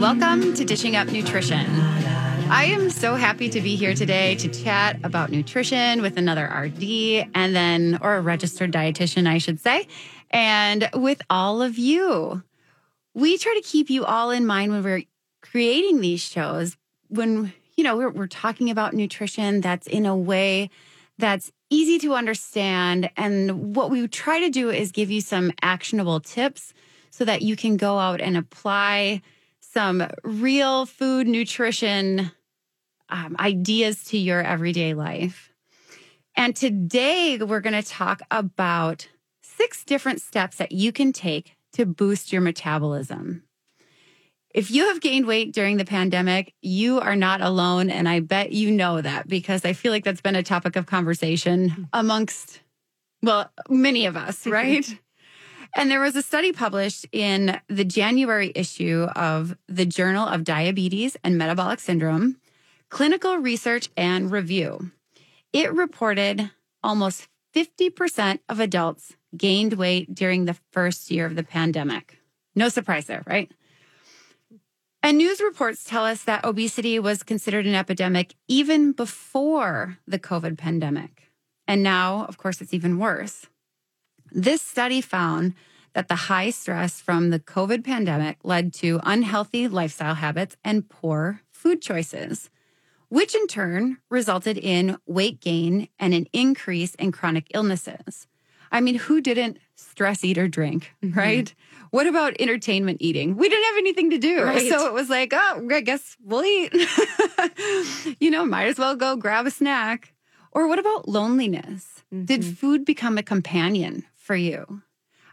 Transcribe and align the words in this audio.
Welcome 0.00 0.54
to 0.54 0.64
Dishing 0.64 0.96
Up 0.96 1.08
Nutrition. 1.08 1.66
I 2.48 2.64
am 2.70 2.88
so 2.88 3.16
happy 3.16 3.50
to 3.50 3.60
be 3.60 3.76
here 3.76 3.92
today 3.92 4.34
to 4.36 4.48
chat 4.48 4.98
about 5.04 5.30
nutrition 5.30 6.00
with 6.00 6.16
another 6.16 6.46
RD 6.46 7.28
and 7.34 7.54
then, 7.54 7.98
or 8.00 8.14
a 8.14 8.22
registered 8.22 8.72
dietitian, 8.72 9.28
I 9.28 9.36
should 9.36 9.60
say, 9.60 9.86
and 10.30 10.88
with 10.94 11.20
all 11.28 11.60
of 11.60 11.76
you. 11.76 12.42
We 13.12 13.36
try 13.36 13.52
to 13.54 13.60
keep 13.60 13.90
you 13.90 14.06
all 14.06 14.30
in 14.30 14.46
mind 14.46 14.72
when 14.72 14.82
we're 14.82 15.02
creating 15.42 16.00
these 16.00 16.22
shows, 16.22 16.78
when, 17.08 17.52
you 17.76 17.84
know, 17.84 17.98
we're, 17.98 18.08
we're 18.08 18.26
talking 18.26 18.70
about 18.70 18.94
nutrition 18.94 19.60
that's 19.60 19.86
in 19.86 20.06
a 20.06 20.16
way 20.16 20.70
that's 21.18 21.52
easy 21.68 21.98
to 21.98 22.14
understand. 22.14 23.10
And 23.18 23.76
what 23.76 23.90
we 23.90 24.08
try 24.08 24.40
to 24.40 24.48
do 24.48 24.70
is 24.70 24.92
give 24.92 25.10
you 25.10 25.20
some 25.20 25.52
actionable 25.60 26.20
tips 26.20 26.72
so 27.10 27.26
that 27.26 27.42
you 27.42 27.54
can 27.54 27.76
go 27.76 27.98
out 27.98 28.22
and 28.22 28.38
apply 28.38 29.20
some 29.72 30.08
real 30.22 30.86
food 30.86 31.26
nutrition 31.26 32.30
um, 33.08 33.36
ideas 33.38 34.04
to 34.04 34.18
your 34.18 34.42
everyday 34.42 34.94
life. 34.94 35.52
And 36.36 36.54
today 36.54 37.38
we're 37.38 37.60
going 37.60 37.80
to 37.80 37.88
talk 37.88 38.22
about 38.30 39.08
six 39.42 39.84
different 39.84 40.20
steps 40.20 40.56
that 40.56 40.72
you 40.72 40.92
can 40.92 41.12
take 41.12 41.56
to 41.72 41.86
boost 41.86 42.32
your 42.32 42.40
metabolism. 42.40 43.44
If 44.52 44.70
you 44.70 44.86
have 44.86 45.00
gained 45.00 45.26
weight 45.26 45.54
during 45.54 45.76
the 45.76 45.84
pandemic, 45.84 46.54
you 46.60 46.98
are 46.98 47.14
not 47.14 47.40
alone. 47.40 47.88
And 47.88 48.08
I 48.08 48.18
bet 48.18 48.50
you 48.52 48.72
know 48.72 49.00
that 49.00 49.28
because 49.28 49.64
I 49.64 49.74
feel 49.74 49.92
like 49.92 50.02
that's 50.02 50.20
been 50.20 50.34
a 50.34 50.42
topic 50.42 50.74
of 50.74 50.86
conversation 50.86 51.88
amongst, 51.92 52.60
well, 53.22 53.50
many 53.68 54.06
of 54.06 54.16
us, 54.16 54.46
right? 54.48 54.98
And 55.74 55.90
there 55.90 56.00
was 56.00 56.16
a 56.16 56.22
study 56.22 56.52
published 56.52 57.06
in 57.12 57.60
the 57.68 57.84
January 57.84 58.52
issue 58.54 59.06
of 59.14 59.56
the 59.68 59.86
Journal 59.86 60.26
of 60.26 60.44
Diabetes 60.44 61.16
and 61.22 61.38
Metabolic 61.38 61.78
Syndrome, 61.78 62.36
Clinical 62.88 63.36
Research 63.36 63.88
and 63.96 64.32
Review. 64.32 64.90
It 65.52 65.72
reported 65.72 66.50
almost 66.82 67.28
50% 67.54 68.40
of 68.48 68.60
adults 68.60 69.16
gained 69.36 69.74
weight 69.74 70.14
during 70.14 70.44
the 70.44 70.56
first 70.72 71.10
year 71.10 71.26
of 71.26 71.36
the 71.36 71.42
pandemic. 71.42 72.18
No 72.54 72.68
surprise 72.68 73.06
there, 73.06 73.22
right? 73.26 73.50
And 75.02 75.18
news 75.18 75.40
reports 75.40 75.84
tell 75.84 76.04
us 76.04 76.24
that 76.24 76.44
obesity 76.44 76.98
was 76.98 77.22
considered 77.22 77.66
an 77.66 77.74
epidemic 77.74 78.34
even 78.48 78.92
before 78.92 79.98
the 80.06 80.18
COVID 80.18 80.58
pandemic. 80.58 81.30
And 81.66 81.82
now, 81.82 82.26
of 82.26 82.36
course, 82.36 82.60
it's 82.60 82.74
even 82.74 82.98
worse. 82.98 83.46
This 84.32 84.62
study 84.62 85.00
found 85.00 85.54
that 85.92 86.08
the 86.08 86.14
high 86.14 86.50
stress 86.50 87.00
from 87.00 87.30
the 87.30 87.40
COVID 87.40 87.84
pandemic 87.84 88.38
led 88.44 88.72
to 88.74 89.00
unhealthy 89.02 89.68
lifestyle 89.68 90.14
habits 90.14 90.56
and 90.64 90.88
poor 90.88 91.42
food 91.50 91.82
choices, 91.82 92.50
which 93.08 93.34
in 93.34 93.46
turn 93.46 93.98
resulted 94.08 94.56
in 94.56 94.96
weight 95.06 95.40
gain 95.40 95.88
and 95.98 96.14
an 96.14 96.26
increase 96.32 96.94
in 96.94 97.12
chronic 97.12 97.48
illnesses. 97.54 98.26
I 98.72 98.80
mean, 98.80 98.94
who 98.94 99.20
didn't 99.20 99.58
stress 99.74 100.22
eat 100.22 100.38
or 100.38 100.46
drink, 100.46 100.92
mm-hmm. 101.02 101.18
right? 101.18 101.52
What 101.90 102.06
about 102.06 102.36
entertainment 102.38 102.98
eating? 103.00 103.36
We 103.36 103.48
didn't 103.48 103.64
have 103.64 103.76
anything 103.78 104.10
to 104.10 104.18
do. 104.18 104.44
Right. 104.44 104.70
So 104.70 104.86
it 104.86 104.92
was 104.92 105.10
like, 105.10 105.32
oh, 105.34 105.68
I 105.72 105.80
guess 105.80 106.16
we'll 106.24 106.44
eat. 106.44 106.72
you 108.20 108.30
know, 108.30 108.46
might 108.46 108.66
as 108.66 108.78
well 108.78 108.94
go 108.94 109.16
grab 109.16 109.46
a 109.46 109.50
snack. 109.50 110.14
Or 110.52 110.68
what 110.68 110.78
about 110.78 111.08
loneliness? 111.08 112.02
Mm-hmm. 112.14 112.26
Did 112.26 112.44
food 112.44 112.84
become 112.84 113.18
a 113.18 113.24
companion 113.24 114.04
for 114.30 114.36
you? 114.36 114.80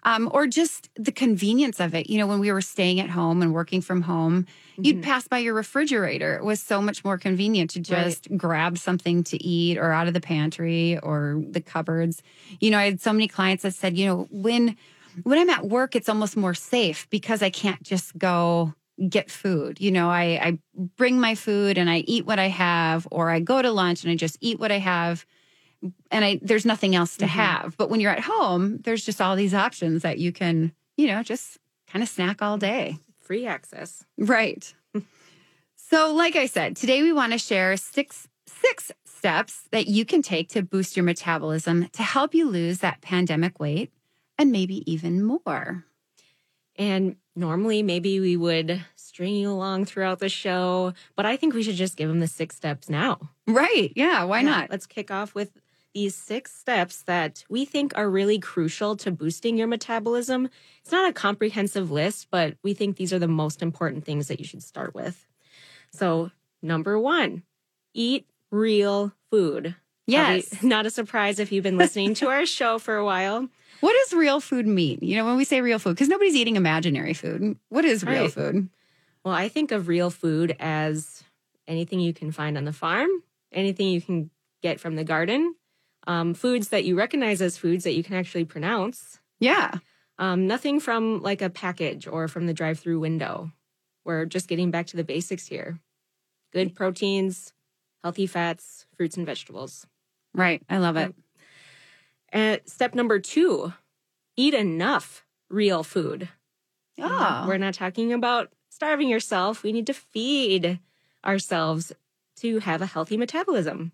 Um, 0.01 0.27
or 0.33 0.47
just 0.47 0.89
the 0.95 1.11
convenience 1.11 1.79
of 1.79 1.93
it. 1.93 2.09
You 2.09 2.17
know, 2.17 2.25
when 2.25 2.39
we 2.39 2.51
were 2.51 2.61
staying 2.61 2.99
at 2.99 3.11
home 3.11 3.43
and 3.43 3.53
working 3.53 3.79
from 3.79 4.01
home, 4.01 4.47
mm-hmm. 4.71 4.83
you'd 4.83 5.03
pass 5.03 5.27
by 5.27 5.37
your 5.37 5.53
refrigerator. 5.53 6.35
It 6.35 6.43
was 6.43 6.59
so 6.59 6.81
much 6.81 7.05
more 7.05 7.19
convenient 7.19 7.69
to 7.71 7.79
just 7.79 8.27
right. 8.27 8.39
grab 8.39 8.79
something 8.79 9.23
to 9.25 9.37
eat 9.43 9.77
or 9.77 9.91
out 9.91 10.07
of 10.07 10.15
the 10.15 10.19
pantry 10.19 10.97
or 11.03 11.43
the 11.47 11.61
cupboards. 11.61 12.23
You 12.59 12.71
know, 12.71 12.79
I 12.79 12.85
had 12.85 12.99
so 12.99 13.13
many 13.13 13.27
clients 13.27 13.61
that 13.61 13.75
said, 13.75 13.95
you 13.99 14.07
know, 14.07 14.27
when 14.31 14.75
when 15.21 15.37
I'm 15.37 15.49
at 15.51 15.67
work, 15.67 15.95
it's 15.95 16.09
almost 16.09 16.35
more 16.35 16.55
safe 16.55 17.07
because 17.11 17.43
I 17.43 17.51
can't 17.51 17.83
just 17.83 18.17
go 18.17 18.73
get 19.09 19.29
food. 19.29 19.79
You 19.79 19.91
know, 19.91 20.09
I, 20.09 20.23
I 20.41 20.59
bring 20.95 21.19
my 21.19 21.35
food 21.35 21.77
and 21.77 21.87
I 21.87 21.97
eat 22.07 22.25
what 22.25 22.39
I 22.39 22.47
have, 22.47 23.07
or 23.11 23.29
I 23.29 23.41
go 23.41 23.61
to 23.61 23.69
lunch 23.69 24.03
and 24.03 24.11
I 24.11 24.15
just 24.15 24.37
eat 24.41 24.59
what 24.59 24.71
I 24.71 24.79
have. 24.79 25.23
And 26.11 26.25
I 26.25 26.39
there's 26.41 26.65
nothing 26.65 26.95
else 26.95 27.17
to 27.17 27.25
mm-hmm. 27.25 27.39
have. 27.39 27.77
But 27.77 27.89
when 27.89 27.99
you're 27.99 28.11
at 28.11 28.21
home, 28.21 28.79
there's 28.79 29.05
just 29.05 29.21
all 29.21 29.35
these 29.35 29.53
options 29.53 30.01
that 30.03 30.17
you 30.17 30.31
can, 30.31 30.71
you 30.95 31.07
know, 31.07 31.23
just 31.23 31.57
kind 31.87 32.03
of 32.03 32.09
snack 32.09 32.41
all 32.41 32.57
day. 32.57 32.97
Free 33.19 33.45
access. 33.45 34.03
Right. 34.17 34.73
so, 35.75 36.13
like 36.13 36.35
I 36.35 36.45
said, 36.45 36.75
today 36.75 37.01
we 37.03 37.13
want 37.13 37.33
to 37.33 37.37
share 37.37 37.77
six 37.77 38.27
six 38.47 38.91
steps 39.05 39.67
that 39.71 39.87
you 39.87 40.05
can 40.05 40.21
take 40.21 40.49
to 40.49 40.61
boost 40.61 40.95
your 40.95 41.03
metabolism 41.03 41.87
to 41.89 42.03
help 42.03 42.33
you 42.33 42.49
lose 42.49 42.79
that 42.79 43.01
pandemic 43.01 43.59
weight 43.59 43.91
and 44.37 44.51
maybe 44.51 44.89
even 44.91 45.23
more. 45.23 45.85
And 46.77 47.15
normally, 47.35 47.81
maybe 47.81 48.19
we 48.19 48.37
would 48.37 48.83
string 48.95 49.35
you 49.35 49.51
along 49.51 49.85
throughout 49.85 50.19
the 50.19 50.29
show, 50.29 50.93
but 51.15 51.25
I 51.25 51.37
think 51.37 51.55
we 51.55 51.63
should 51.63 51.75
just 51.75 51.97
give 51.97 52.07
them 52.07 52.19
the 52.19 52.27
six 52.27 52.55
steps 52.55 52.87
now. 52.87 53.31
Right. 53.47 53.91
Yeah. 53.95 54.23
Why 54.25 54.41
yeah, 54.41 54.45
not? 54.45 54.69
Let's 54.69 54.85
kick 54.85 55.09
off 55.09 55.33
with 55.33 55.57
these 55.97 56.13
six 56.13 56.53
steps 56.53 57.01
that 57.01 57.43
we 57.49 57.65
think 57.65 57.91
are 57.97 58.07
really 58.07 58.37
crucial 58.37 58.95
to 58.95 59.09
boosting 59.09 59.57
your 59.57 59.65
metabolism. 59.65 60.47
It's 60.83 60.91
not 60.91 61.09
a 61.09 61.13
comprehensive 61.13 61.89
list, 61.89 62.27
but 62.29 62.55
we 62.61 62.75
think 62.75 62.97
these 62.97 63.11
are 63.11 63.17
the 63.17 63.27
most 63.27 63.63
important 63.63 64.05
things 64.05 64.27
that 64.27 64.39
you 64.39 64.45
should 64.45 64.61
start 64.61 64.93
with. 64.93 65.25
So, 65.91 66.29
number 66.61 66.99
one, 66.99 67.41
eat 67.95 68.27
real 68.51 69.11
food. 69.31 69.73
Yes. 70.05 70.49
Probably 70.49 70.69
not 70.69 70.85
a 70.85 70.91
surprise 70.91 71.39
if 71.39 71.51
you've 71.51 71.63
been 71.63 71.79
listening 71.79 72.13
to 72.15 72.27
our 72.27 72.45
show 72.45 72.77
for 72.77 72.95
a 72.95 73.03
while. 73.03 73.49
What 73.79 73.95
does 74.03 74.13
real 74.15 74.39
food 74.39 74.67
mean? 74.67 74.99
You 75.01 75.15
know, 75.15 75.25
when 75.25 75.35
we 75.35 75.45
say 75.45 75.61
real 75.61 75.79
food, 75.79 75.95
because 75.95 76.09
nobody's 76.09 76.35
eating 76.35 76.57
imaginary 76.57 77.15
food. 77.15 77.57
What 77.69 77.85
is 77.85 78.03
real 78.03 78.21
right. 78.21 78.31
food? 78.31 78.69
Well, 79.25 79.33
I 79.33 79.49
think 79.49 79.71
of 79.71 79.87
real 79.87 80.11
food 80.11 80.55
as 80.59 81.23
anything 81.67 81.99
you 81.99 82.13
can 82.13 82.31
find 82.31 82.55
on 82.55 82.65
the 82.65 82.73
farm, 82.73 83.09
anything 83.51 83.87
you 83.87 84.01
can 84.01 84.29
get 84.61 84.79
from 84.79 84.95
the 84.95 85.03
garden, 85.03 85.55
um, 86.07 86.33
foods 86.33 86.69
that 86.69 86.85
you 86.85 86.97
recognize 86.97 87.41
as 87.41 87.57
foods 87.57 87.83
that 87.83 87.93
you 87.93 88.03
can 88.03 88.15
actually 88.15 88.45
pronounce. 88.45 89.19
Yeah. 89.39 89.75
Um, 90.17 90.47
nothing 90.47 90.79
from 90.79 91.21
like 91.21 91.41
a 91.41 91.49
package 91.49 92.07
or 92.07 92.27
from 92.27 92.47
the 92.47 92.53
drive 92.53 92.79
through 92.79 92.99
window. 92.99 93.51
We're 94.03 94.25
just 94.25 94.47
getting 94.47 94.71
back 94.71 94.87
to 94.87 94.97
the 94.97 95.03
basics 95.03 95.45
here 95.45 95.79
good 96.53 96.73
proteins, 96.73 97.53
healthy 98.03 98.25
fats, 98.25 98.85
fruits, 98.95 99.17
and 99.17 99.25
vegetables. 99.25 99.85
Right. 100.33 100.63
I 100.69 100.77
love 100.77 100.95
it. 100.95 101.13
And 102.29 102.61
step 102.65 102.95
number 102.95 103.19
two 103.19 103.73
eat 104.37 104.53
enough 104.53 105.25
real 105.49 105.83
food. 105.83 106.29
Oh. 106.99 107.45
We're 107.47 107.57
not 107.57 107.73
talking 107.73 108.13
about 108.13 108.53
starving 108.69 109.09
yourself. 109.09 109.61
We 109.61 109.71
need 109.71 109.87
to 109.87 109.93
feed 109.93 110.79
ourselves 111.25 111.91
to 112.37 112.59
have 112.59 112.81
a 112.81 112.85
healthy 112.85 113.17
metabolism. 113.17 113.91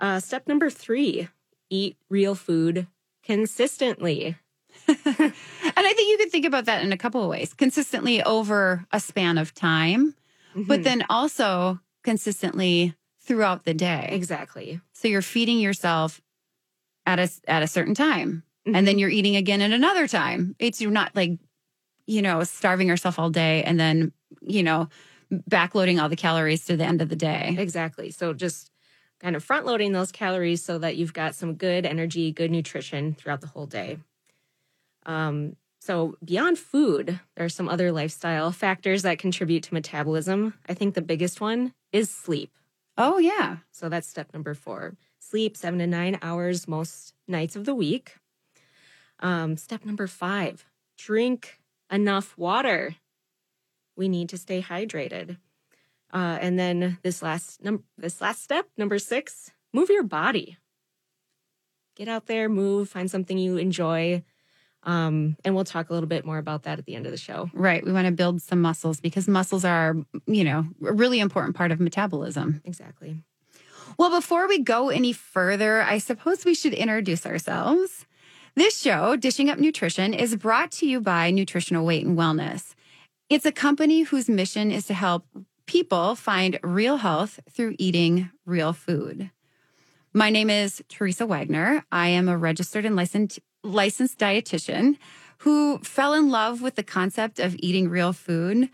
Uh, 0.00 0.18
step 0.18 0.48
number 0.48 0.70
three 0.70 1.28
eat 1.68 1.96
real 2.08 2.34
food 2.34 2.88
consistently. 3.22 4.36
and 4.88 4.96
I 4.98 5.92
think 5.94 6.10
you 6.10 6.18
could 6.18 6.32
think 6.32 6.46
about 6.46 6.64
that 6.64 6.82
in 6.82 6.92
a 6.92 6.96
couple 6.96 7.22
of 7.22 7.28
ways 7.28 7.54
consistently 7.54 8.22
over 8.22 8.84
a 8.90 8.98
span 8.98 9.38
of 9.38 9.54
time, 9.54 10.14
mm-hmm. 10.50 10.64
but 10.64 10.82
then 10.82 11.04
also 11.08 11.78
consistently 12.02 12.94
throughout 13.20 13.64
the 13.64 13.74
day. 13.74 14.08
Exactly. 14.10 14.80
So 14.92 15.06
you're 15.06 15.22
feeding 15.22 15.60
yourself 15.60 16.20
at 17.06 17.18
a 17.18 17.30
at 17.48 17.62
a 17.62 17.66
certain 17.66 17.94
time 17.94 18.42
mm-hmm. 18.66 18.76
and 18.76 18.86
then 18.86 18.98
you're 18.98 19.10
eating 19.10 19.36
again 19.36 19.60
at 19.60 19.72
another 19.72 20.06
time 20.06 20.54
it's 20.58 20.80
you're 20.80 20.90
not 20.90 21.14
like 21.14 21.32
you 22.06 22.22
know 22.22 22.42
starving 22.44 22.88
yourself 22.88 23.18
all 23.18 23.30
day 23.30 23.62
and 23.64 23.78
then 23.78 24.12
you 24.42 24.62
know 24.62 24.88
backloading 25.50 26.00
all 26.00 26.08
the 26.08 26.16
calories 26.16 26.64
to 26.64 26.76
the 26.76 26.84
end 26.84 27.00
of 27.00 27.08
the 27.08 27.16
day 27.16 27.54
exactly 27.58 28.10
so 28.10 28.32
just 28.32 28.70
kind 29.20 29.36
of 29.36 29.44
front 29.44 29.66
loading 29.66 29.92
those 29.92 30.12
calories 30.12 30.64
so 30.64 30.78
that 30.78 30.96
you've 30.96 31.12
got 31.12 31.34
some 31.34 31.54
good 31.54 31.86
energy 31.86 32.32
good 32.32 32.50
nutrition 32.50 33.14
throughout 33.14 33.40
the 33.40 33.46
whole 33.46 33.66
day 33.66 33.98
um, 35.06 35.56
so 35.80 36.16
beyond 36.24 36.58
food 36.58 37.20
there 37.36 37.44
are 37.44 37.50
some 37.50 37.68
other 37.68 37.92
lifestyle 37.92 38.52
factors 38.52 39.02
that 39.02 39.18
contribute 39.18 39.62
to 39.62 39.74
metabolism 39.74 40.54
i 40.68 40.74
think 40.74 40.94
the 40.94 41.02
biggest 41.02 41.40
one 41.40 41.72
is 41.92 42.10
sleep 42.10 42.50
oh 42.96 43.18
yeah 43.18 43.58
so 43.70 43.88
that's 43.88 44.08
step 44.08 44.32
number 44.32 44.54
four 44.54 44.96
sleep 45.20 45.56
seven 45.56 45.78
to 45.78 45.86
nine 45.86 46.18
hours 46.22 46.66
most 46.66 47.14
nights 47.28 47.54
of 47.56 47.64
the 47.64 47.74
week. 47.74 48.16
Um, 49.20 49.56
step 49.56 49.84
number 49.84 50.06
five 50.06 50.66
drink 50.98 51.60
enough 51.90 52.36
water. 52.36 52.96
We 53.96 54.08
need 54.08 54.28
to 54.30 54.38
stay 54.38 54.60
hydrated. 54.60 55.38
Uh, 56.12 56.38
and 56.40 56.58
then 56.58 56.98
this 57.02 57.22
last 57.22 57.62
num- 57.62 57.84
this 57.96 58.20
last 58.20 58.42
step, 58.42 58.66
number 58.76 58.98
six, 58.98 59.52
move 59.72 59.90
your 59.90 60.02
body. 60.02 60.56
Get 61.96 62.08
out 62.08 62.26
there, 62.26 62.48
move, 62.48 62.88
find 62.88 63.10
something 63.10 63.38
you 63.38 63.56
enjoy. 63.56 64.24
Um, 64.82 65.36
and 65.44 65.54
we'll 65.54 65.64
talk 65.64 65.90
a 65.90 65.92
little 65.92 66.08
bit 66.08 66.24
more 66.24 66.38
about 66.38 66.62
that 66.62 66.78
at 66.78 66.86
the 66.86 66.94
end 66.94 67.04
of 67.04 67.12
the 67.12 67.18
show. 67.18 67.50
Right. 67.52 67.84
We 67.84 67.92
want 67.92 68.06
to 68.06 68.12
build 68.12 68.40
some 68.40 68.62
muscles 68.62 68.98
because 68.98 69.28
muscles 69.28 69.64
are, 69.64 69.94
you 70.26 70.42
know, 70.42 70.66
a 70.86 70.92
really 70.92 71.20
important 71.20 71.54
part 71.54 71.70
of 71.70 71.80
metabolism. 71.80 72.62
Exactly. 72.64 73.22
Well, 73.98 74.10
before 74.10 74.48
we 74.48 74.60
go 74.60 74.88
any 74.88 75.12
further, 75.12 75.82
I 75.82 75.98
suppose 75.98 76.44
we 76.44 76.54
should 76.54 76.72
introduce 76.72 77.26
ourselves. 77.26 78.06
This 78.56 78.80
show, 78.80 79.16
Dishing 79.16 79.50
Up 79.50 79.58
Nutrition, 79.58 80.14
is 80.14 80.34
brought 80.36 80.70
to 80.72 80.86
you 80.86 81.00
by 81.00 81.30
Nutritional 81.30 81.84
Weight 81.84 82.06
and 82.06 82.16
Wellness. 82.16 82.74
It's 83.28 83.46
a 83.46 83.52
company 83.52 84.02
whose 84.02 84.28
mission 84.28 84.70
is 84.70 84.86
to 84.86 84.94
help 84.94 85.26
people 85.70 86.16
find 86.16 86.58
real 86.64 86.96
health 86.96 87.38
through 87.48 87.76
eating 87.78 88.28
real 88.44 88.72
food. 88.72 89.30
My 90.12 90.28
name 90.28 90.50
is 90.50 90.82
Teresa 90.88 91.26
Wagner. 91.26 91.84
I 91.92 92.08
am 92.08 92.28
a 92.28 92.36
registered 92.36 92.84
and 92.84 92.96
licensed, 92.96 93.38
licensed 93.62 94.18
dietitian 94.18 94.96
who 95.38 95.78
fell 95.78 96.12
in 96.12 96.28
love 96.28 96.60
with 96.60 96.74
the 96.74 96.82
concept 96.82 97.38
of 97.38 97.54
eating 97.60 97.88
real 97.88 98.12
food 98.12 98.68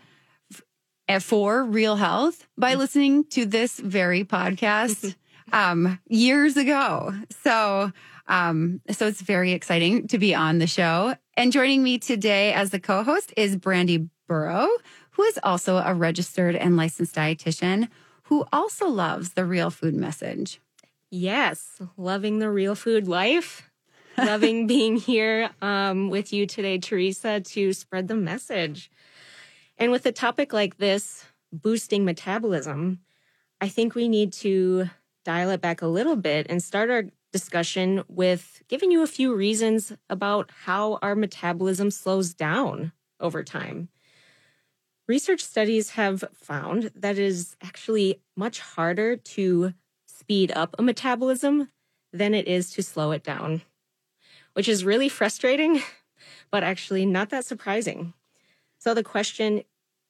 for 1.21 1.63
real 1.63 1.97
health 1.97 2.47
by 2.57 2.73
listening 2.73 3.25
to 3.25 3.45
this 3.45 3.77
very 3.79 4.23
podcast 4.23 5.13
um, 5.53 5.99
years 6.07 6.57
ago. 6.57 7.13
So, 7.43 7.91
um, 8.27 8.81
so 8.89 9.05
it's 9.05 9.21
very 9.21 9.51
exciting 9.51 10.07
to 10.07 10.17
be 10.17 10.33
on 10.33 10.57
the 10.57 10.65
show. 10.65 11.13
And 11.35 11.51
joining 11.51 11.83
me 11.83 11.99
today 11.99 12.53
as 12.53 12.71
the 12.71 12.79
co-host 12.79 13.35
is 13.37 13.55
Brandy 13.55 14.09
Buro, 14.27 14.67
who 15.17 15.23
is 15.23 15.39
also 15.41 15.77
a 15.77 15.95
registered 15.95 16.55
and 16.55 16.77
licensed 16.77 17.15
dietitian 17.15 17.89
who 18.25 18.45
also 18.53 18.87
loves 18.87 19.33
the 19.33 19.43
real 19.43 19.71
food 19.71 19.95
message. 19.95 20.61
Yes, 21.09 21.81
loving 21.97 22.37
the 22.37 22.51
real 22.51 22.75
food 22.75 23.07
life. 23.07 23.67
loving 24.15 24.67
being 24.73 24.95
here 24.95 25.49
um, 25.59 26.11
with 26.11 26.31
you 26.31 26.45
today, 26.45 26.77
Teresa, 26.77 27.41
to 27.41 27.73
spread 27.73 28.07
the 28.07 28.15
message. 28.15 28.91
And 29.79 29.91
with 29.91 30.05
a 30.05 30.11
topic 30.11 30.53
like 30.53 30.77
this, 30.77 31.25
boosting 31.51 32.05
metabolism, 32.05 32.99
I 33.59 33.69
think 33.69 33.95
we 33.95 34.07
need 34.07 34.33
to 34.33 34.87
dial 35.25 35.49
it 35.49 35.61
back 35.61 35.81
a 35.81 35.87
little 35.87 36.15
bit 36.15 36.45
and 36.47 36.61
start 36.61 36.91
our 36.91 37.05
discussion 37.33 38.03
with 38.07 38.61
giving 38.67 38.91
you 38.91 39.01
a 39.01 39.07
few 39.07 39.33
reasons 39.33 39.93
about 40.11 40.51
how 40.65 40.99
our 41.01 41.15
metabolism 41.15 41.89
slows 41.89 42.35
down 42.35 42.91
over 43.19 43.43
time. 43.43 43.89
Research 45.07 45.41
studies 45.41 45.91
have 45.91 46.25
found 46.33 46.91
that 46.93 47.17
it 47.17 47.23
is 47.23 47.55
actually 47.63 48.19
much 48.35 48.59
harder 48.59 49.15
to 49.15 49.73
speed 50.05 50.51
up 50.51 50.75
a 50.77 50.83
metabolism 50.83 51.69
than 52.11 52.33
it 52.33 52.47
is 52.47 52.71
to 52.71 52.83
slow 52.83 53.11
it 53.11 53.23
down, 53.23 53.61
which 54.53 54.67
is 54.67 54.83
really 54.83 55.07
frustrating, 55.07 55.81
but 56.51 56.63
actually 56.63 57.05
not 57.05 57.29
that 57.29 57.45
surprising. 57.45 58.13
So, 58.79 58.93
the 58.93 59.03
question 59.03 59.63